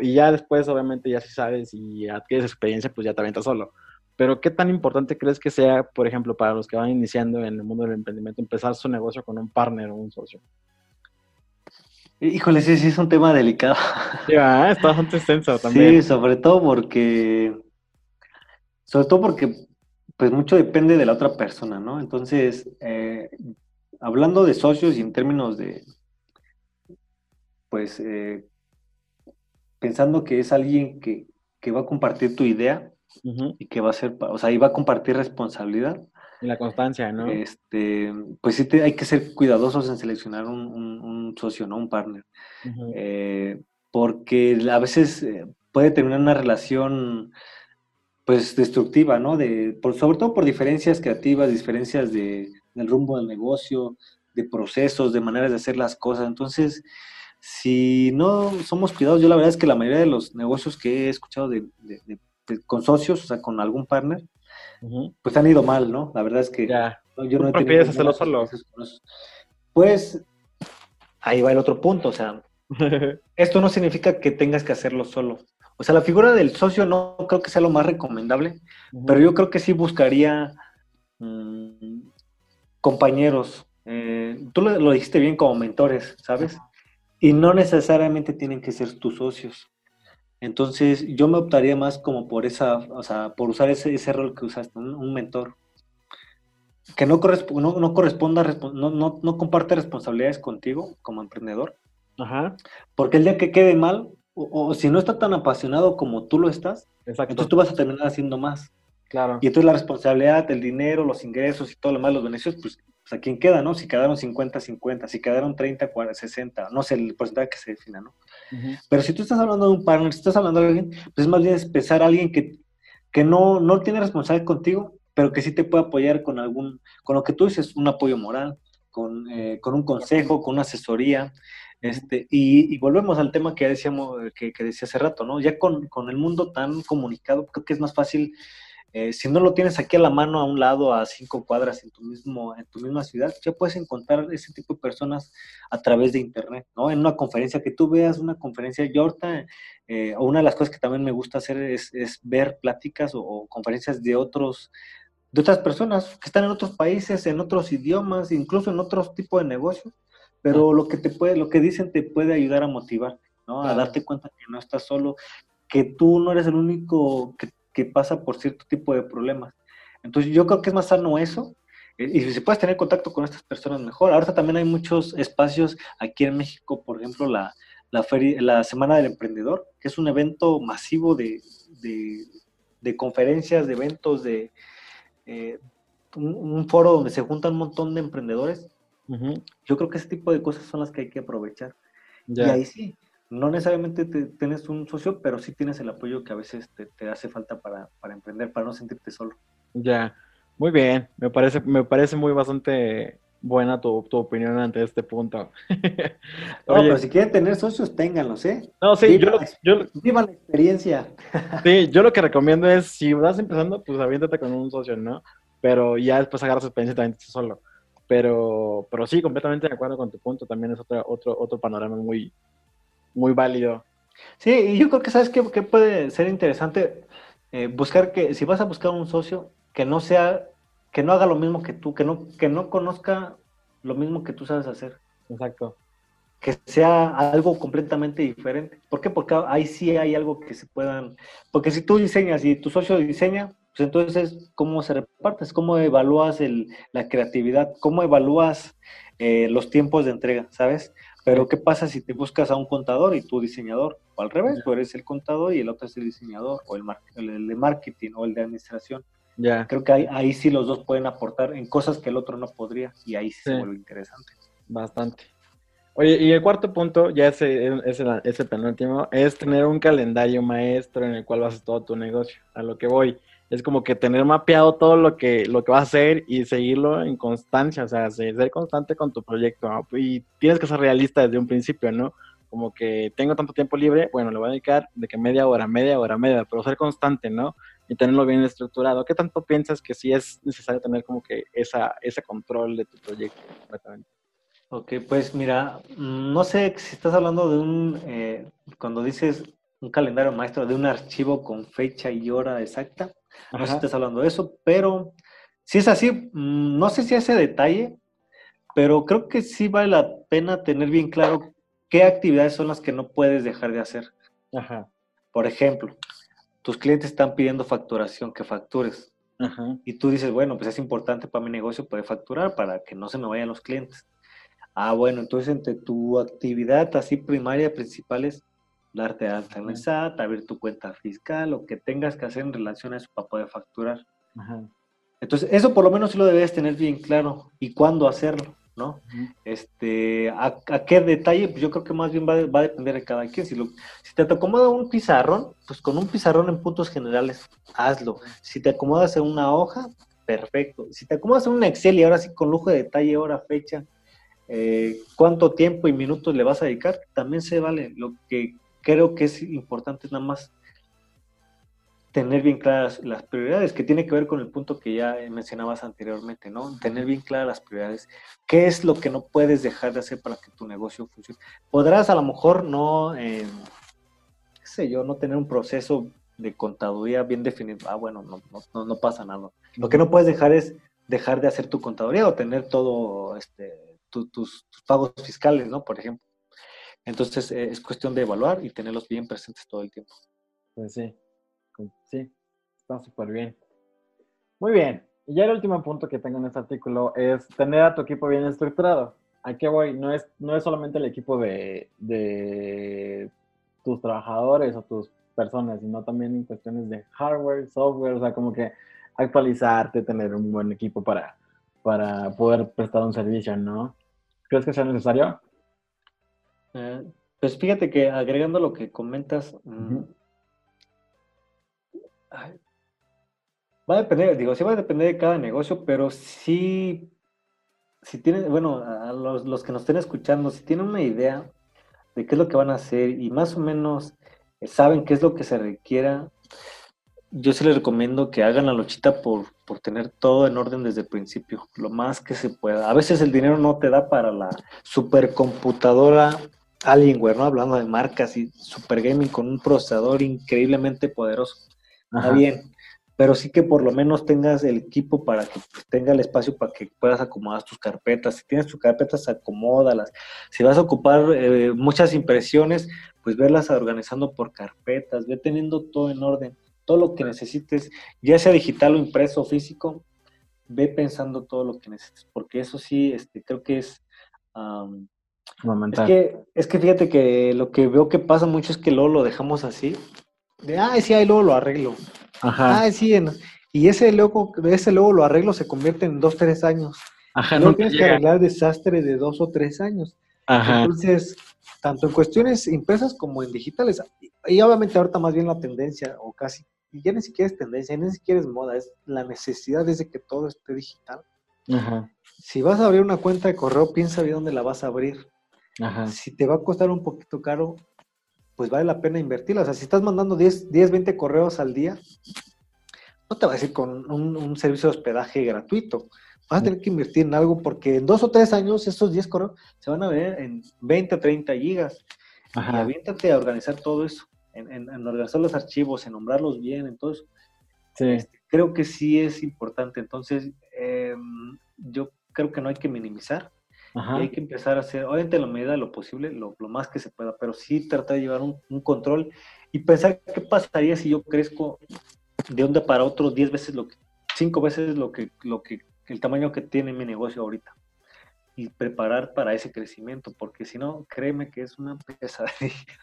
[0.00, 3.72] y ya después, obviamente, ya si sabes y adquieres experiencia, pues ya te aventas solo.
[4.16, 7.54] Pero, ¿qué tan importante crees que sea, por ejemplo, para los que van iniciando en
[7.54, 10.40] el mundo del emprendimiento, empezar su negocio con un partner o un socio?
[12.20, 13.74] Híjole, sí, sí, es un tema delicado.
[14.28, 16.02] Ya, está bastante extenso también.
[16.02, 17.52] Sí, sobre todo porque,
[18.84, 19.66] sobre todo porque,
[20.16, 21.98] pues mucho depende de la otra persona, ¿no?
[21.98, 23.28] Entonces, eh,
[23.98, 25.82] hablando de socios y en términos de,
[27.68, 28.46] pues, eh,
[29.80, 31.26] pensando que es alguien que,
[31.72, 32.91] va a compartir tu idea
[33.22, 36.02] y que va a ser, o sea, y va a compartir responsabilidad.
[36.40, 37.30] Y la constancia, ¿no?
[37.30, 41.76] Este, pues sí, hay que ser cuidadosos en seleccionar un, socio, ¿no?
[41.76, 42.24] Un partner.
[42.94, 43.60] Eh,
[43.90, 47.32] porque a veces eh, puede tener una relación
[48.24, 49.36] pues destructiva, ¿no?
[49.36, 53.96] De, por, sobre todo por diferencias creativas, diferencias de, del rumbo del negocio,
[54.34, 56.26] de procesos, de maneras de hacer las cosas.
[56.26, 56.82] Entonces,
[57.40, 61.06] si no somos cuidados, yo la verdad es que la mayoría de los negocios que
[61.06, 61.64] he escuchado de,
[62.66, 64.22] con socios, o sea, con algún partner,
[65.22, 66.12] pues han ido mal, ¿no?
[66.14, 67.02] La verdad es que ya.
[67.28, 68.48] yo no he prefieres hacerlo solo?
[69.72, 70.22] Pues
[71.20, 72.42] ahí va el otro punto, o sea,
[73.36, 75.38] esto no significa que tengas que hacerlo solo.
[75.76, 78.60] O sea, la figura del socio no creo que sea lo más recomendable,
[79.06, 80.54] pero yo creo que sí buscaría
[81.18, 82.02] mm,
[82.80, 83.66] compañeros.
[83.84, 86.58] Eh, tú lo, dijiste bien como mentores, ¿sabes?
[87.18, 89.71] Y no necesariamente tienen que ser tus socios.
[90.42, 94.34] Entonces, yo me optaría más como por esa, o sea, por usar ese, ese rol
[94.34, 95.54] que usaste, un, mentor.
[96.96, 97.20] Que no,
[97.54, 98.42] no, no corresponda,
[98.74, 101.76] no, no, no comparte responsabilidades contigo como emprendedor.
[102.18, 102.56] Ajá.
[102.96, 106.48] Porque el día que quede mal, o, si no está tan apasionado como tú lo
[106.48, 108.72] estás, entonces tú vas a terminar haciendo más.
[109.08, 109.38] Claro.
[109.42, 112.78] Y entonces la responsabilidad, el dinero, los ingresos y todo lo demás, los beneficios, pues,
[113.02, 113.74] pues, a quién queda, ¿no?
[113.74, 117.70] Si quedaron 50, 50, si quedaron 30, 40, 60, no sé, el porcentaje que se
[117.72, 118.14] defina, ¿no?
[118.88, 121.42] Pero si tú estás hablando de un partner, si estás hablando de alguien, pues más
[121.42, 122.58] bien es pensar a alguien que,
[123.10, 127.16] que no, no tiene responsabilidad contigo, pero que sí te puede apoyar con algún, con
[127.16, 128.58] lo que tú dices, un apoyo moral,
[128.90, 131.32] con, eh, con un consejo, con una asesoría,
[131.82, 135.40] este, y, volvemos al tema que decíamos, que, decía hace rato, ¿no?
[135.40, 138.32] Ya con, el mundo tan comunicado, creo que es más fácil,
[138.92, 141.82] eh, si no lo tienes aquí a la mano, a un lado, a cinco cuadras
[141.82, 145.32] en tu mismo, en tu misma ciudad, ya puedes encontrar ese tipo de personas
[145.70, 146.90] a través de internet, ¿no?
[146.90, 149.46] En una conferencia que tú veas, una conferencia, yo ahorita,
[149.88, 151.90] eh, una de las cosas que también me gusta hacer es,
[152.22, 154.70] ver pláticas o, conferencias de otros,
[155.30, 159.40] de otras personas que están en otros países, en otros idiomas, incluso en otros tipos
[159.42, 159.94] de negocios
[160.42, 163.62] pero lo que te puede, lo que dicen te puede ayudar a motivar, ¿no?
[163.62, 165.14] A darte cuenta que no estás solo,
[165.68, 167.48] que tú no eres el único que,
[167.92, 169.54] pasa por cierto tipo de problemas.
[170.02, 171.56] Entonces yo creo que es más sano eso,
[171.98, 174.12] eh, y si puedes tener contacto con estas personas mejor.
[174.12, 177.54] Ahorita también hay muchos espacios aquí en México, por ejemplo, la,
[177.90, 178.06] la,
[178.40, 181.40] la Semana del Emprendedor, que es un evento masivo de,
[182.96, 184.50] conferencias, de eventos, de
[185.26, 185.58] eh,
[186.16, 188.68] un, foro donde se juntan un montón de emprendedores
[189.64, 191.74] yo creo que ese tipo de cosas son las que hay que aprovechar.
[192.26, 192.96] Y ahí sí,
[193.32, 197.30] no necesariamente tienes un socio, pero sí tienes el apoyo que a veces te, hace
[197.30, 199.34] falta para, emprender, para no sentirte solo.
[199.72, 200.14] Ya,
[200.58, 205.50] muy bien, me parece, me parece muy bastante buena tu, opinión ante este punto.
[206.68, 208.70] no, pero si quieren tener socios, ténganlos, ¿eh?
[208.82, 211.06] No, sí, yo, yo, Viva la experiencia.
[211.64, 215.22] sí, yo lo que recomiendo es, si vas empezando, pues aviéntate con un socio, ¿no?
[215.62, 217.60] Pero ya después agarras experiencia también solo.
[218.06, 220.44] Pero, pero sí, completamente de acuerdo con tu punto.
[220.44, 222.30] También es otro, otro, otro panorama muy,
[223.14, 223.84] muy válido.
[224.38, 227.04] Sí, y yo creo que sabes que, puede ser interesante
[227.52, 230.48] eh, buscar que, si vas a buscar un socio, que no sea,
[230.90, 233.36] que no haga lo mismo que tú, que no, que no conozca
[233.82, 234.98] lo mismo que tú sabes hacer.
[235.28, 235.76] Exacto.
[236.40, 238.80] Que sea algo completamente diferente.
[238.88, 239.10] ¿Por qué?
[239.10, 241.16] Porque ahí sí hay algo que se puedan.
[241.50, 245.52] Porque si tú diseñas y tu socio diseña, pues entonces, ¿cómo se repartes?
[245.52, 247.72] ¿Cómo evalúas el, la creatividad?
[247.80, 248.76] ¿Cómo evalúas
[249.18, 250.46] eh, los tiempos de entrega?
[250.50, 250.92] ¿Sabes?
[251.24, 253.98] Pero ¿qué pasa si te buscas a un contador y tú diseñador?
[254.16, 256.82] O al revés, tú eres el contador y el otro es el diseñador, o el,
[257.16, 259.04] el, de marketing o el de administración.
[259.36, 259.66] Ya.
[259.66, 262.48] Creo que ahí, ahí, sí los dos pueden aportar en cosas que el otro no
[262.48, 264.32] podría y ahí sí, se vuelve interesante.
[264.68, 265.24] Bastante.
[265.94, 271.04] Oye, y el cuarto punto, ya ese, ese, ese penúltimo, es tener un calendario maestro
[271.04, 272.42] en el cual vas todo tu negocio.
[272.54, 273.18] A lo que voy
[273.52, 277.02] es como que tener mapeado todo lo que, lo que vas a hacer y seguirlo
[277.02, 279.68] en constancia, o sea, ser constante con tu proyecto.
[279.92, 282.14] Y tienes que ser realista desde un principio, ¿no?
[282.48, 285.66] Como que tengo tanto tiempo libre, bueno, le voy a dedicar de que media hora,
[285.66, 287.54] media hora, media, pero ser constante, ¿no?
[287.88, 289.04] Y tenerlo bien estructurado.
[289.04, 292.96] ¿Qué tanto piensas que sí es necesario tener como que esa, ese control de tu
[293.00, 293.42] proyecto?
[294.70, 298.46] Ok, pues mira, no sé si estás hablando de un, eh,
[298.78, 299.42] cuando dices
[299.82, 303.12] un calendario maestro, de un archivo con fecha y hora exacta,
[303.52, 305.12] no sé si estás hablando de eso, pero
[305.64, 307.96] si es así, mm, no sé si ese detalle,
[308.74, 311.54] pero creo que sí vale la pena tener bien claro
[311.88, 314.14] qué actividades son las que no puedes dejar de hacer.
[314.54, 314.88] Ajá.
[315.30, 315.96] Por ejemplo,
[316.62, 319.12] tus clientes están pidiendo facturación, que factures.
[319.84, 323.08] Y tú dices, bueno, pues es importante para mi negocio poder facturar para que no
[323.08, 324.06] se me vayan los clientes.
[324.72, 328.44] Ah, bueno, entonces entre tu actividad así primaria, principal es
[328.92, 332.52] darte alta en el SAT, abrir tu cuenta fiscal, lo que tengas que hacer en
[332.52, 334.06] relación a eso para poder facturar.
[335.20, 338.54] Entonces, eso por lo menos sí lo debes tener bien claro y cuándo hacerlo.
[338.74, 339.00] ¿no?
[339.44, 341.48] Este, ¿a, qué detalle?
[341.48, 343.46] Pues yo creo que más bien va, va a depender de cada quien.
[343.46, 343.68] Si, lo,
[344.02, 348.20] si te acomoda un pizarrón, pues con un pizarrón en puntos generales, hazlo.
[348.40, 349.88] Si te acomodas en una hoja,
[350.24, 350.86] perfecto.
[350.90, 353.84] Si te acomodas en un Excel y ahora sí con lujo de detalle, hora, fecha,
[354.48, 357.92] eh, cuánto tiempo y minutos le vas a dedicar, también se vale.
[357.96, 360.52] Lo que creo que es importante nada más
[362.12, 365.82] tener bien claras las prioridades, que tiene que ver con el punto que ya mencionabas
[365.82, 366.78] anteriormente, ¿no?
[366.78, 368.08] Tener bien claras las prioridades.
[368.46, 371.40] ¿Qué es lo que no puedes dejar de hacer para que tu negocio funcione?
[371.70, 373.46] Podrás a lo mejor no, eh,
[374.60, 376.06] qué sé yo, no tener un proceso
[376.36, 377.88] de contaduría bien definido.
[377.88, 378.42] Ah, bueno, no,
[378.74, 379.50] no, no pasa nada.
[379.76, 380.74] Lo que no puedes dejar es
[381.08, 385.82] dejar de hacer tu contaduría o tener todo, este, tus, tus, pagos fiscales, ¿no?
[385.82, 386.24] Por ejemplo.
[387.04, 390.14] Entonces, eh, es cuestión de evaluar y tenerlos bien presentes todo el tiempo.
[390.74, 391.14] Pues sí.
[392.10, 392.30] Sí,
[392.76, 393.56] está súper bien.
[394.60, 395.04] Muy bien.
[395.26, 398.28] Y ya el último punto que tengo en este artículo es tener a tu equipo
[398.28, 399.16] bien estructurado.
[399.42, 399.94] ¿A qué voy?
[399.94, 403.30] No es, no es solamente el equipo de, de
[403.82, 408.52] tus trabajadores o tus personas, sino también en cuestiones de hardware, software, o sea, como
[408.52, 408.72] que
[409.16, 411.36] actualizarte, tener un buen equipo para,
[411.82, 413.96] para poder prestar un servicio, ¿no?
[414.48, 415.40] ¿Crees que sea necesario?
[416.74, 417.04] Eh,
[417.40, 420.02] pues fíjate que agregando lo que comentas, mm,
[423.88, 427.10] Va a depender, digo, sí va a depender de cada negocio, pero sí,
[428.02, 431.50] si tienen, bueno, a los, que nos estén escuchando, si tienen una idea
[432.14, 434.14] de qué es lo que van a hacer y más o menos
[434.60, 436.30] eh, saben qué es lo que se requiera,
[437.32, 441.00] yo sí les recomiendo que hagan la luchita por, por tener todo en orden desde
[441.00, 442.88] el principio, lo más que se pueda.
[442.88, 444.50] A veces el dinero no te da para la
[444.84, 446.38] supercomputadora
[446.84, 447.44] Alienware, ¿no?
[447.44, 451.68] Hablando de marcas y super gaming con un procesador increíblemente poderoso.
[452.14, 452.72] Está bien,
[453.16, 456.56] pero sí que por lo menos tengas el equipo para que pues, tenga el espacio
[456.56, 458.36] para que puedas acomodar tus carpetas.
[458.36, 460.12] Si tienes tus carpetas, acomódalas.
[460.50, 462.88] Si vas a ocupar eh, muchas impresiones,
[463.22, 466.56] pues verlas organizando por carpetas, ve teniendo todo en orden.
[466.84, 470.04] Todo lo que necesites, ya sea digital o impreso o físico,
[470.66, 474.02] ve pensando todo lo que necesites, porque eso sí, este, creo que es...
[475.92, 479.08] es que, es que fíjate que lo que veo que pasa mucho es que luego
[479.08, 479.96] lo dejamos así
[480.62, 481.94] de, ah, sí, ahí luego lo arreglo.
[482.40, 482.82] Ajá.
[482.82, 483.14] Ah, sí,
[483.72, 486.98] y ese luego, ese luego lo arreglo se convierte en dos, tres años.
[487.34, 490.16] Ajá, no, tienes que arreglar desastre de dos o tres años.
[490.46, 490.82] Ajá.
[490.82, 491.36] Entonces,
[491.80, 494.02] tanto en cuestiones impresas como en digitales,
[494.46, 497.96] y obviamente ahorita más bien la tendencia, o casi, y ya ni siquiera es tendencia,
[497.96, 501.20] ni siquiera es moda, es la necesidad de que todo esté digital.
[501.70, 502.10] Ajá.
[502.38, 505.26] Si vas a abrir una cuenta de correo, piensa bien dónde la vas a abrir.
[505.80, 506.08] Ajá.
[506.08, 507.76] Si te va a costar un poquito caro,
[508.56, 509.62] pues vale la pena invertirla.
[509.62, 511.98] O sea, si estás mandando 10, 10 20 correos al día,
[513.30, 516.08] no te va a decir con un, servicio de hospedaje gratuito.
[516.50, 519.26] Vas a tener que invertir en algo porque en dos o tres años esos 10
[519.28, 522.04] correos se van a ver en 20 o 30 gigas.
[522.54, 527.24] Y aviéntate a organizar todo eso, en, organizar los archivos, en nombrarlos bien, entonces
[527.98, 530.00] este, creo que sí es importante.
[530.00, 530.50] Entonces,
[530.82, 533.52] em, yo creo que no hay que minimizar
[533.94, 536.88] y hay que empezar a hacer, obviamente en la medida de lo posible, lo, más
[536.88, 539.30] que se pueda, pero sí tratar de llevar un, control
[539.70, 541.78] y pensar qué pasaría si yo crezco
[542.48, 543.96] de un día para otro 10 veces lo que,
[544.34, 547.74] 5 veces lo que, lo que, el tamaño que tiene mi negocio ahorita.
[548.56, 552.96] Y preparar para ese crecimiento, porque si no, créeme que es una pesadilla.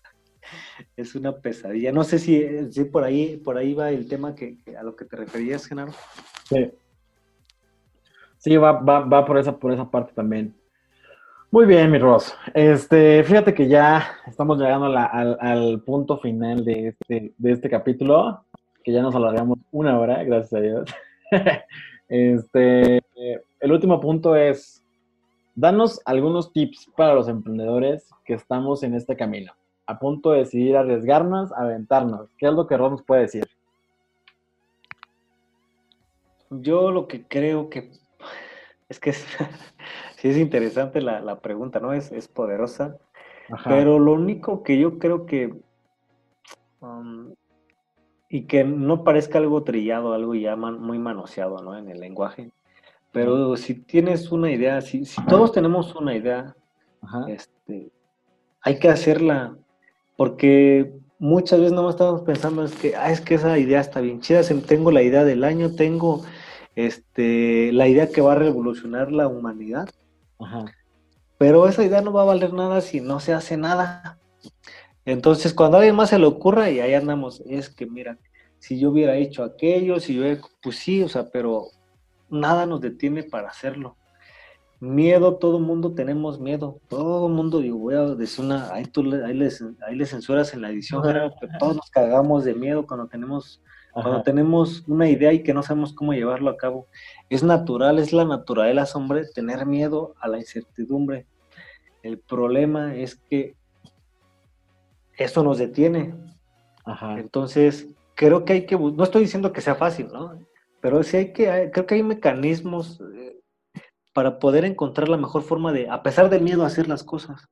[0.96, 1.92] es una pesadilla.
[1.92, 5.06] No sé si, si, por ahí, por ahí va el tema que, a lo que
[5.06, 5.94] te referías, Genaro.
[6.46, 6.72] Sí.
[8.40, 10.56] Sí, va, va, va por esa, por esa parte también.
[11.52, 12.34] Muy bien, mi Ross.
[12.54, 18.46] Este, fíjate que ya estamos llegando al, punto final de este, de este capítulo,
[18.82, 20.90] que ya nos alargamos una hora, gracias a Dios.
[22.08, 23.02] este,
[23.60, 24.86] el último punto es,
[25.54, 29.52] danos algunos tips para los emprendedores que estamos en este camino,
[29.86, 32.30] a punto de decidir arriesgarnos, aventarnos.
[32.38, 33.48] ¿Qué es lo que Ross nos puede decir?
[36.52, 37.99] Yo lo que creo que
[38.90, 39.14] es que
[40.18, 41.94] sí es interesante la, pregunta, ¿no?
[41.94, 42.98] Es, es poderosa.
[43.64, 45.54] Pero lo único que yo creo que,
[46.82, 47.34] um,
[48.30, 51.76] y que no parezca algo trillado, algo ya muy manoseado, ¿no?
[51.76, 52.52] En el lenguaje.
[53.12, 56.56] Pero si tienes una idea, si, si todos tenemos una idea,
[57.28, 57.90] este,
[58.62, 59.58] hay que hacerla,
[60.16, 64.22] porque muchas veces no estamos pensando es que, ah, es que esa idea está bien
[64.22, 66.24] chida, tengo la idea del año, tengo
[66.86, 69.90] este, la idea que va a revolucionar la humanidad.
[71.38, 74.20] Pero esa idea no va a valer nada si no se hace nada.
[75.06, 78.18] Entonces, cuando a alguien más se le ocurra, y ahí andamos, es que mira,
[78.60, 80.24] si yo hubiera hecho aquello, si yo
[80.62, 81.68] pues sí, o sea, pero
[82.30, 83.96] nada nos detiene para hacerlo.
[84.80, 86.80] Miedo, todo el mundo tenemos miedo.
[86.88, 90.54] Todo el mundo, digo, voy a decir una, ahí, tú, ahí, les, ahí les censuras
[90.54, 93.62] en la edición, pero todos nos cagamos de miedo cuando tenemos,
[94.02, 96.88] cuando tenemos una idea y que no sabemos cómo llevarlo a cabo.
[97.30, 101.26] Es natural, es la naturaleza, hombre, tener miedo a la incertidumbre.
[102.04, 103.56] El problema es que
[105.18, 106.14] eso nos detiene.
[107.18, 110.40] Entonces, creo que hay que, no estoy diciendo que sea fácil, ¿no?
[110.82, 113.40] Pero sí hay que, creo que hay mecanismos eh,
[114.14, 117.48] para poder encontrar la mejor forma de, a pesar del miedo, hacer las cosas.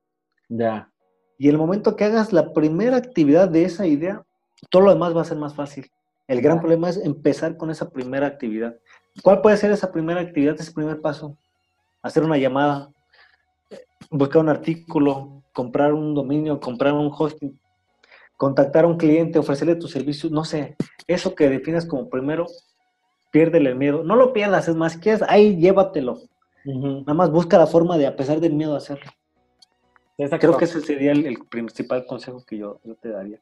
[0.48, 0.90] Ya.
[1.38, 4.22] Y el momento que hagas la primera actividad de esa idea,
[4.70, 5.90] todo lo demás va a ser más fácil.
[6.28, 8.76] El gran problema es empezar con esa primera actividad.
[9.22, 11.36] ¿Cuál puede ser esa primera actividad, ese primer paso?
[12.02, 12.92] Hacer una llamada,
[14.10, 17.58] buscar un artículo, comprar un dominio, comprar un hosting,
[18.36, 20.76] contactar a un cliente, ofrecerle tu servicio, no sé,
[21.06, 22.46] eso que defines como primero,
[23.30, 24.04] piérdele el miedo.
[24.04, 26.20] No lo pierdas, es más, quieres, ahí llévatelo.
[26.64, 29.10] Nada más busca la forma de, a pesar del miedo, hacerlo.
[30.16, 33.40] Creo que ese sería el, principal consejo que yo, te daría.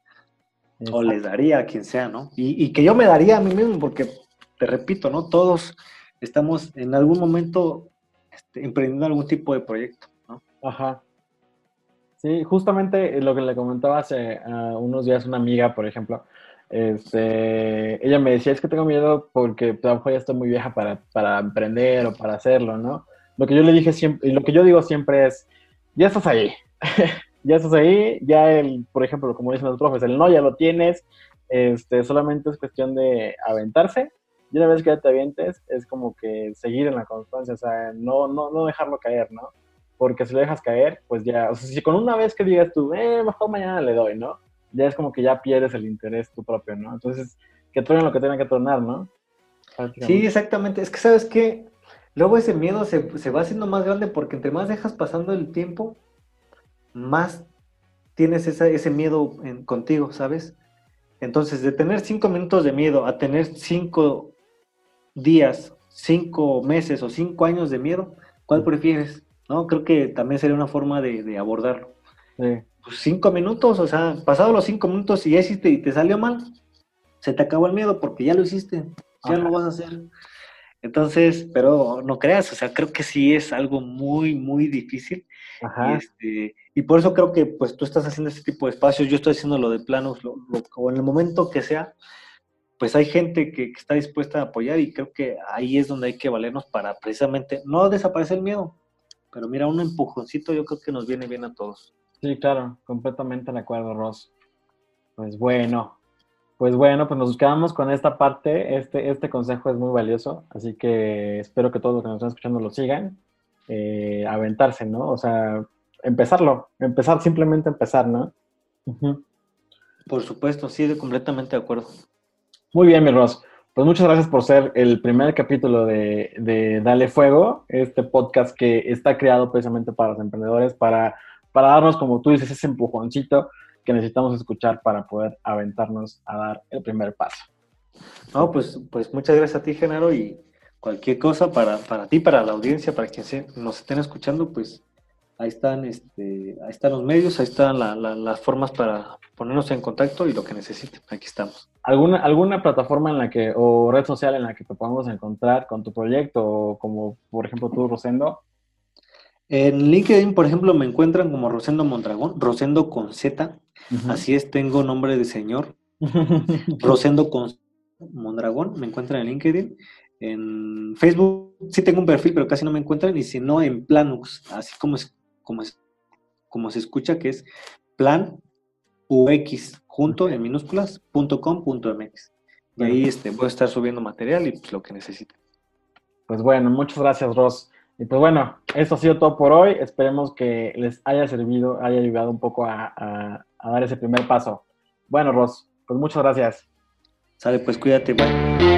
[0.91, 2.31] O les daría a quien sea, ¿no?
[2.35, 4.11] Y, y, que yo me daría a mí mismo, porque
[4.59, 5.27] te repito, ¿no?
[5.27, 5.75] Todos
[6.21, 7.89] estamos en algún momento
[8.31, 10.41] este, emprendiendo algún tipo de proyecto, ¿no?
[10.61, 11.01] Ajá.
[12.17, 16.23] Sí, justamente lo que le comentaba hace unos días una amiga, por ejemplo,
[16.69, 20.35] este, ella me decía, es que tengo miedo porque pues, a lo mejor ya estoy
[20.35, 23.05] muy vieja para, para emprender o para hacerlo, ¿no?
[23.37, 25.47] Lo que yo le dije siempre, y lo que yo digo siempre es,
[25.95, 26.53] ya estás ahí,
[27.43, 30.55] ya estás ahí, ya el, por ejemplo, como dicen los profes, el no ya lo
[30.55, 31.05] tienes,
[31.49, 34.11] este, solamente es cuestión de aventarse,
[34.51, 37.57] y una vez que ya te avientes, es como que seguir en la constancia, o
[37.57, 39.49] sea, no, no, no dejarlo caer, ¿no?
[39.97, 42.71] Porque si lo dejas caer, pues ya, o sea, si con una vez que digas
[42.73, 44.39] tú, eh, mejor mañana le doy, ¿no?
[44.71, 46.93] ya es como que ya pierdes el interés tú propio, ¿no?
[46.93, 47.37] Entonces,
[47.73, 49.09] que truenen lo que tengan que tronar, ¿no?
[50.01, 50.81] Sí, exactamente.
[50.81, 51.65] Es que, ¿sabes qué?
[52.15, 55.51] Luego ese miedo se, se, va haciendo más grande porque entre más dejas pasando el
[55.51, 55.97] tiempo,
[56.97, 57.45] más
[58.15, 60.55] tienes esa, ese miedo en, contigo, ¿sabes?
[61.19, 64.33] Entonces, de tener cinco minutos de miedo a tener cinco
[65.15, 69.23] días, cinco meses o cinco años de miedo, ¿cuál prefieres?
[69.49, 69.67] ¿No?
[69.67, 71.95] Creo que también sería una forma de, de abordarlo.
[72.37, 72.59] Sí.
[72.83, 76.17] Pues, cinco minutos, o sea, pasado los cinco minutos y ya hiciste y te salió
[76.17, 76.43] mal,
[77.19, 78.85] se te acabó el miedo porque ya lo hiciste,
[79.27, 80.03] ya lo vas a hacer.
[80.81, 85.25] Entonces, pero no creas, o sea, creo que sí es algo muy, muy difícil.
[85.61, 89.09] Y, este, y por eso creo que pues tú estás haciendo este tipo de espacios,
[89.09, 90.35] yo estoy haciendo lo de planos, lo,
[90.75, 91.93] o en el momento que sea,
[92.79, 96.07] pues hay gente que, que, está dispuesta a apoyar y creo que ahí es donde
[96.07, 98.75] hay que valernos para precisamente no desaparecer el miedo,
[99.31, 101.93] pero mira, un empujoncito yo creo que nos viene bien a todos.
[102.21, 104.31] Sí, claro, completamente de acuerdo, Ross.
[105.15, 105.97] Pues bueno,
[106.57, 108.77] pues bueno, pues nos quedamos con esta parte.
[108.77, 112.29] Este, este consejo es muy valioso, así que espero que todos los que nos están
[112.29, 113.17] escuchando lo sigan.
[113.67, 115.09] Eh, aventarse, ¿no?
[115.09, 115.63] O sea,
[116.03, 118.33] empezarlo, empezar, simplemente empezar, ¿no?
[120.07, 121.87] Por supuesto, sí, completamente de acuerdo.
[122.73, 123.43] Muy bien, mi Ross.
[123.73, 128.79] Pues muchas gracias por ser el primer capítulo de, de Dale Fuego, este podcast que
[128.91, 131.15] está creado precisamente para los emprendedores, para
[131.57, 133.49] para darnos, como tú dices, ese empujoncito
[133.83, 137.45] que necesitamos escuchar para poder aventarnos a dar el primer paso.
[138.31, 140.39] No, pues, pues muchas gracias a ti, Genaro, y
[140.87, 143.25] cualquier cosa para, para ti, para la audiencia, para quien
[143.57, 144.81] nos estén escuchando, pues
[145.37, 150.29] ahí están, este, ahí están los medios, ahí están las formas para ponernos en contacto
[150.29, 151.69] y lo que necesiten, aquí estamos.
[151.83, 155.67] ¿Alguna, ¿Alguna plataforma en la que, o red social en la que te podamos encontrar
[155.67, 158.39] con tu proyecto, o como por ejemplo tú, Rosendo?
[159.49, 163.59] En LinkedIn, por ejemplo, me encuentran como Rosendo Mondragón, Rosendo con Z,
[164.07, 165.75] así es, tengo nombre de señor.
[166.79, 167.57] Rosendo con
[167.99, 169.77] Mondragón, me encuentran en LinkedIn.
[170.19, 173.85] En Facebook sí tengo un perfil, pero casi no me encuentran, y si no, en
[173.85, 175.79] Planux, así como es, como es,
[176.49, 177.45] como se escucha, que es
[177.97, 178.39] plan
[179.07, 182.33] ux junto en minúsculas punto com punto mx.
[182.75, 185.37] Y ahí este, voy a estar subiendo material y pues, lo que necesiten.
[186.27, 187.71] Pues bueno, muchas gracias, Ros.
[187.97, 189.75] Y pues bueno, esto ha sido todo por hoy.
[189.79, 194.65] Esperemos que les haya servido, haya ayudado un poco a, dar ese primer paso.
[195.07, 196.69] Bueno, Ros, pues muchas gracias.
[197.37, 198.76] Sale, pues cuídate, bye.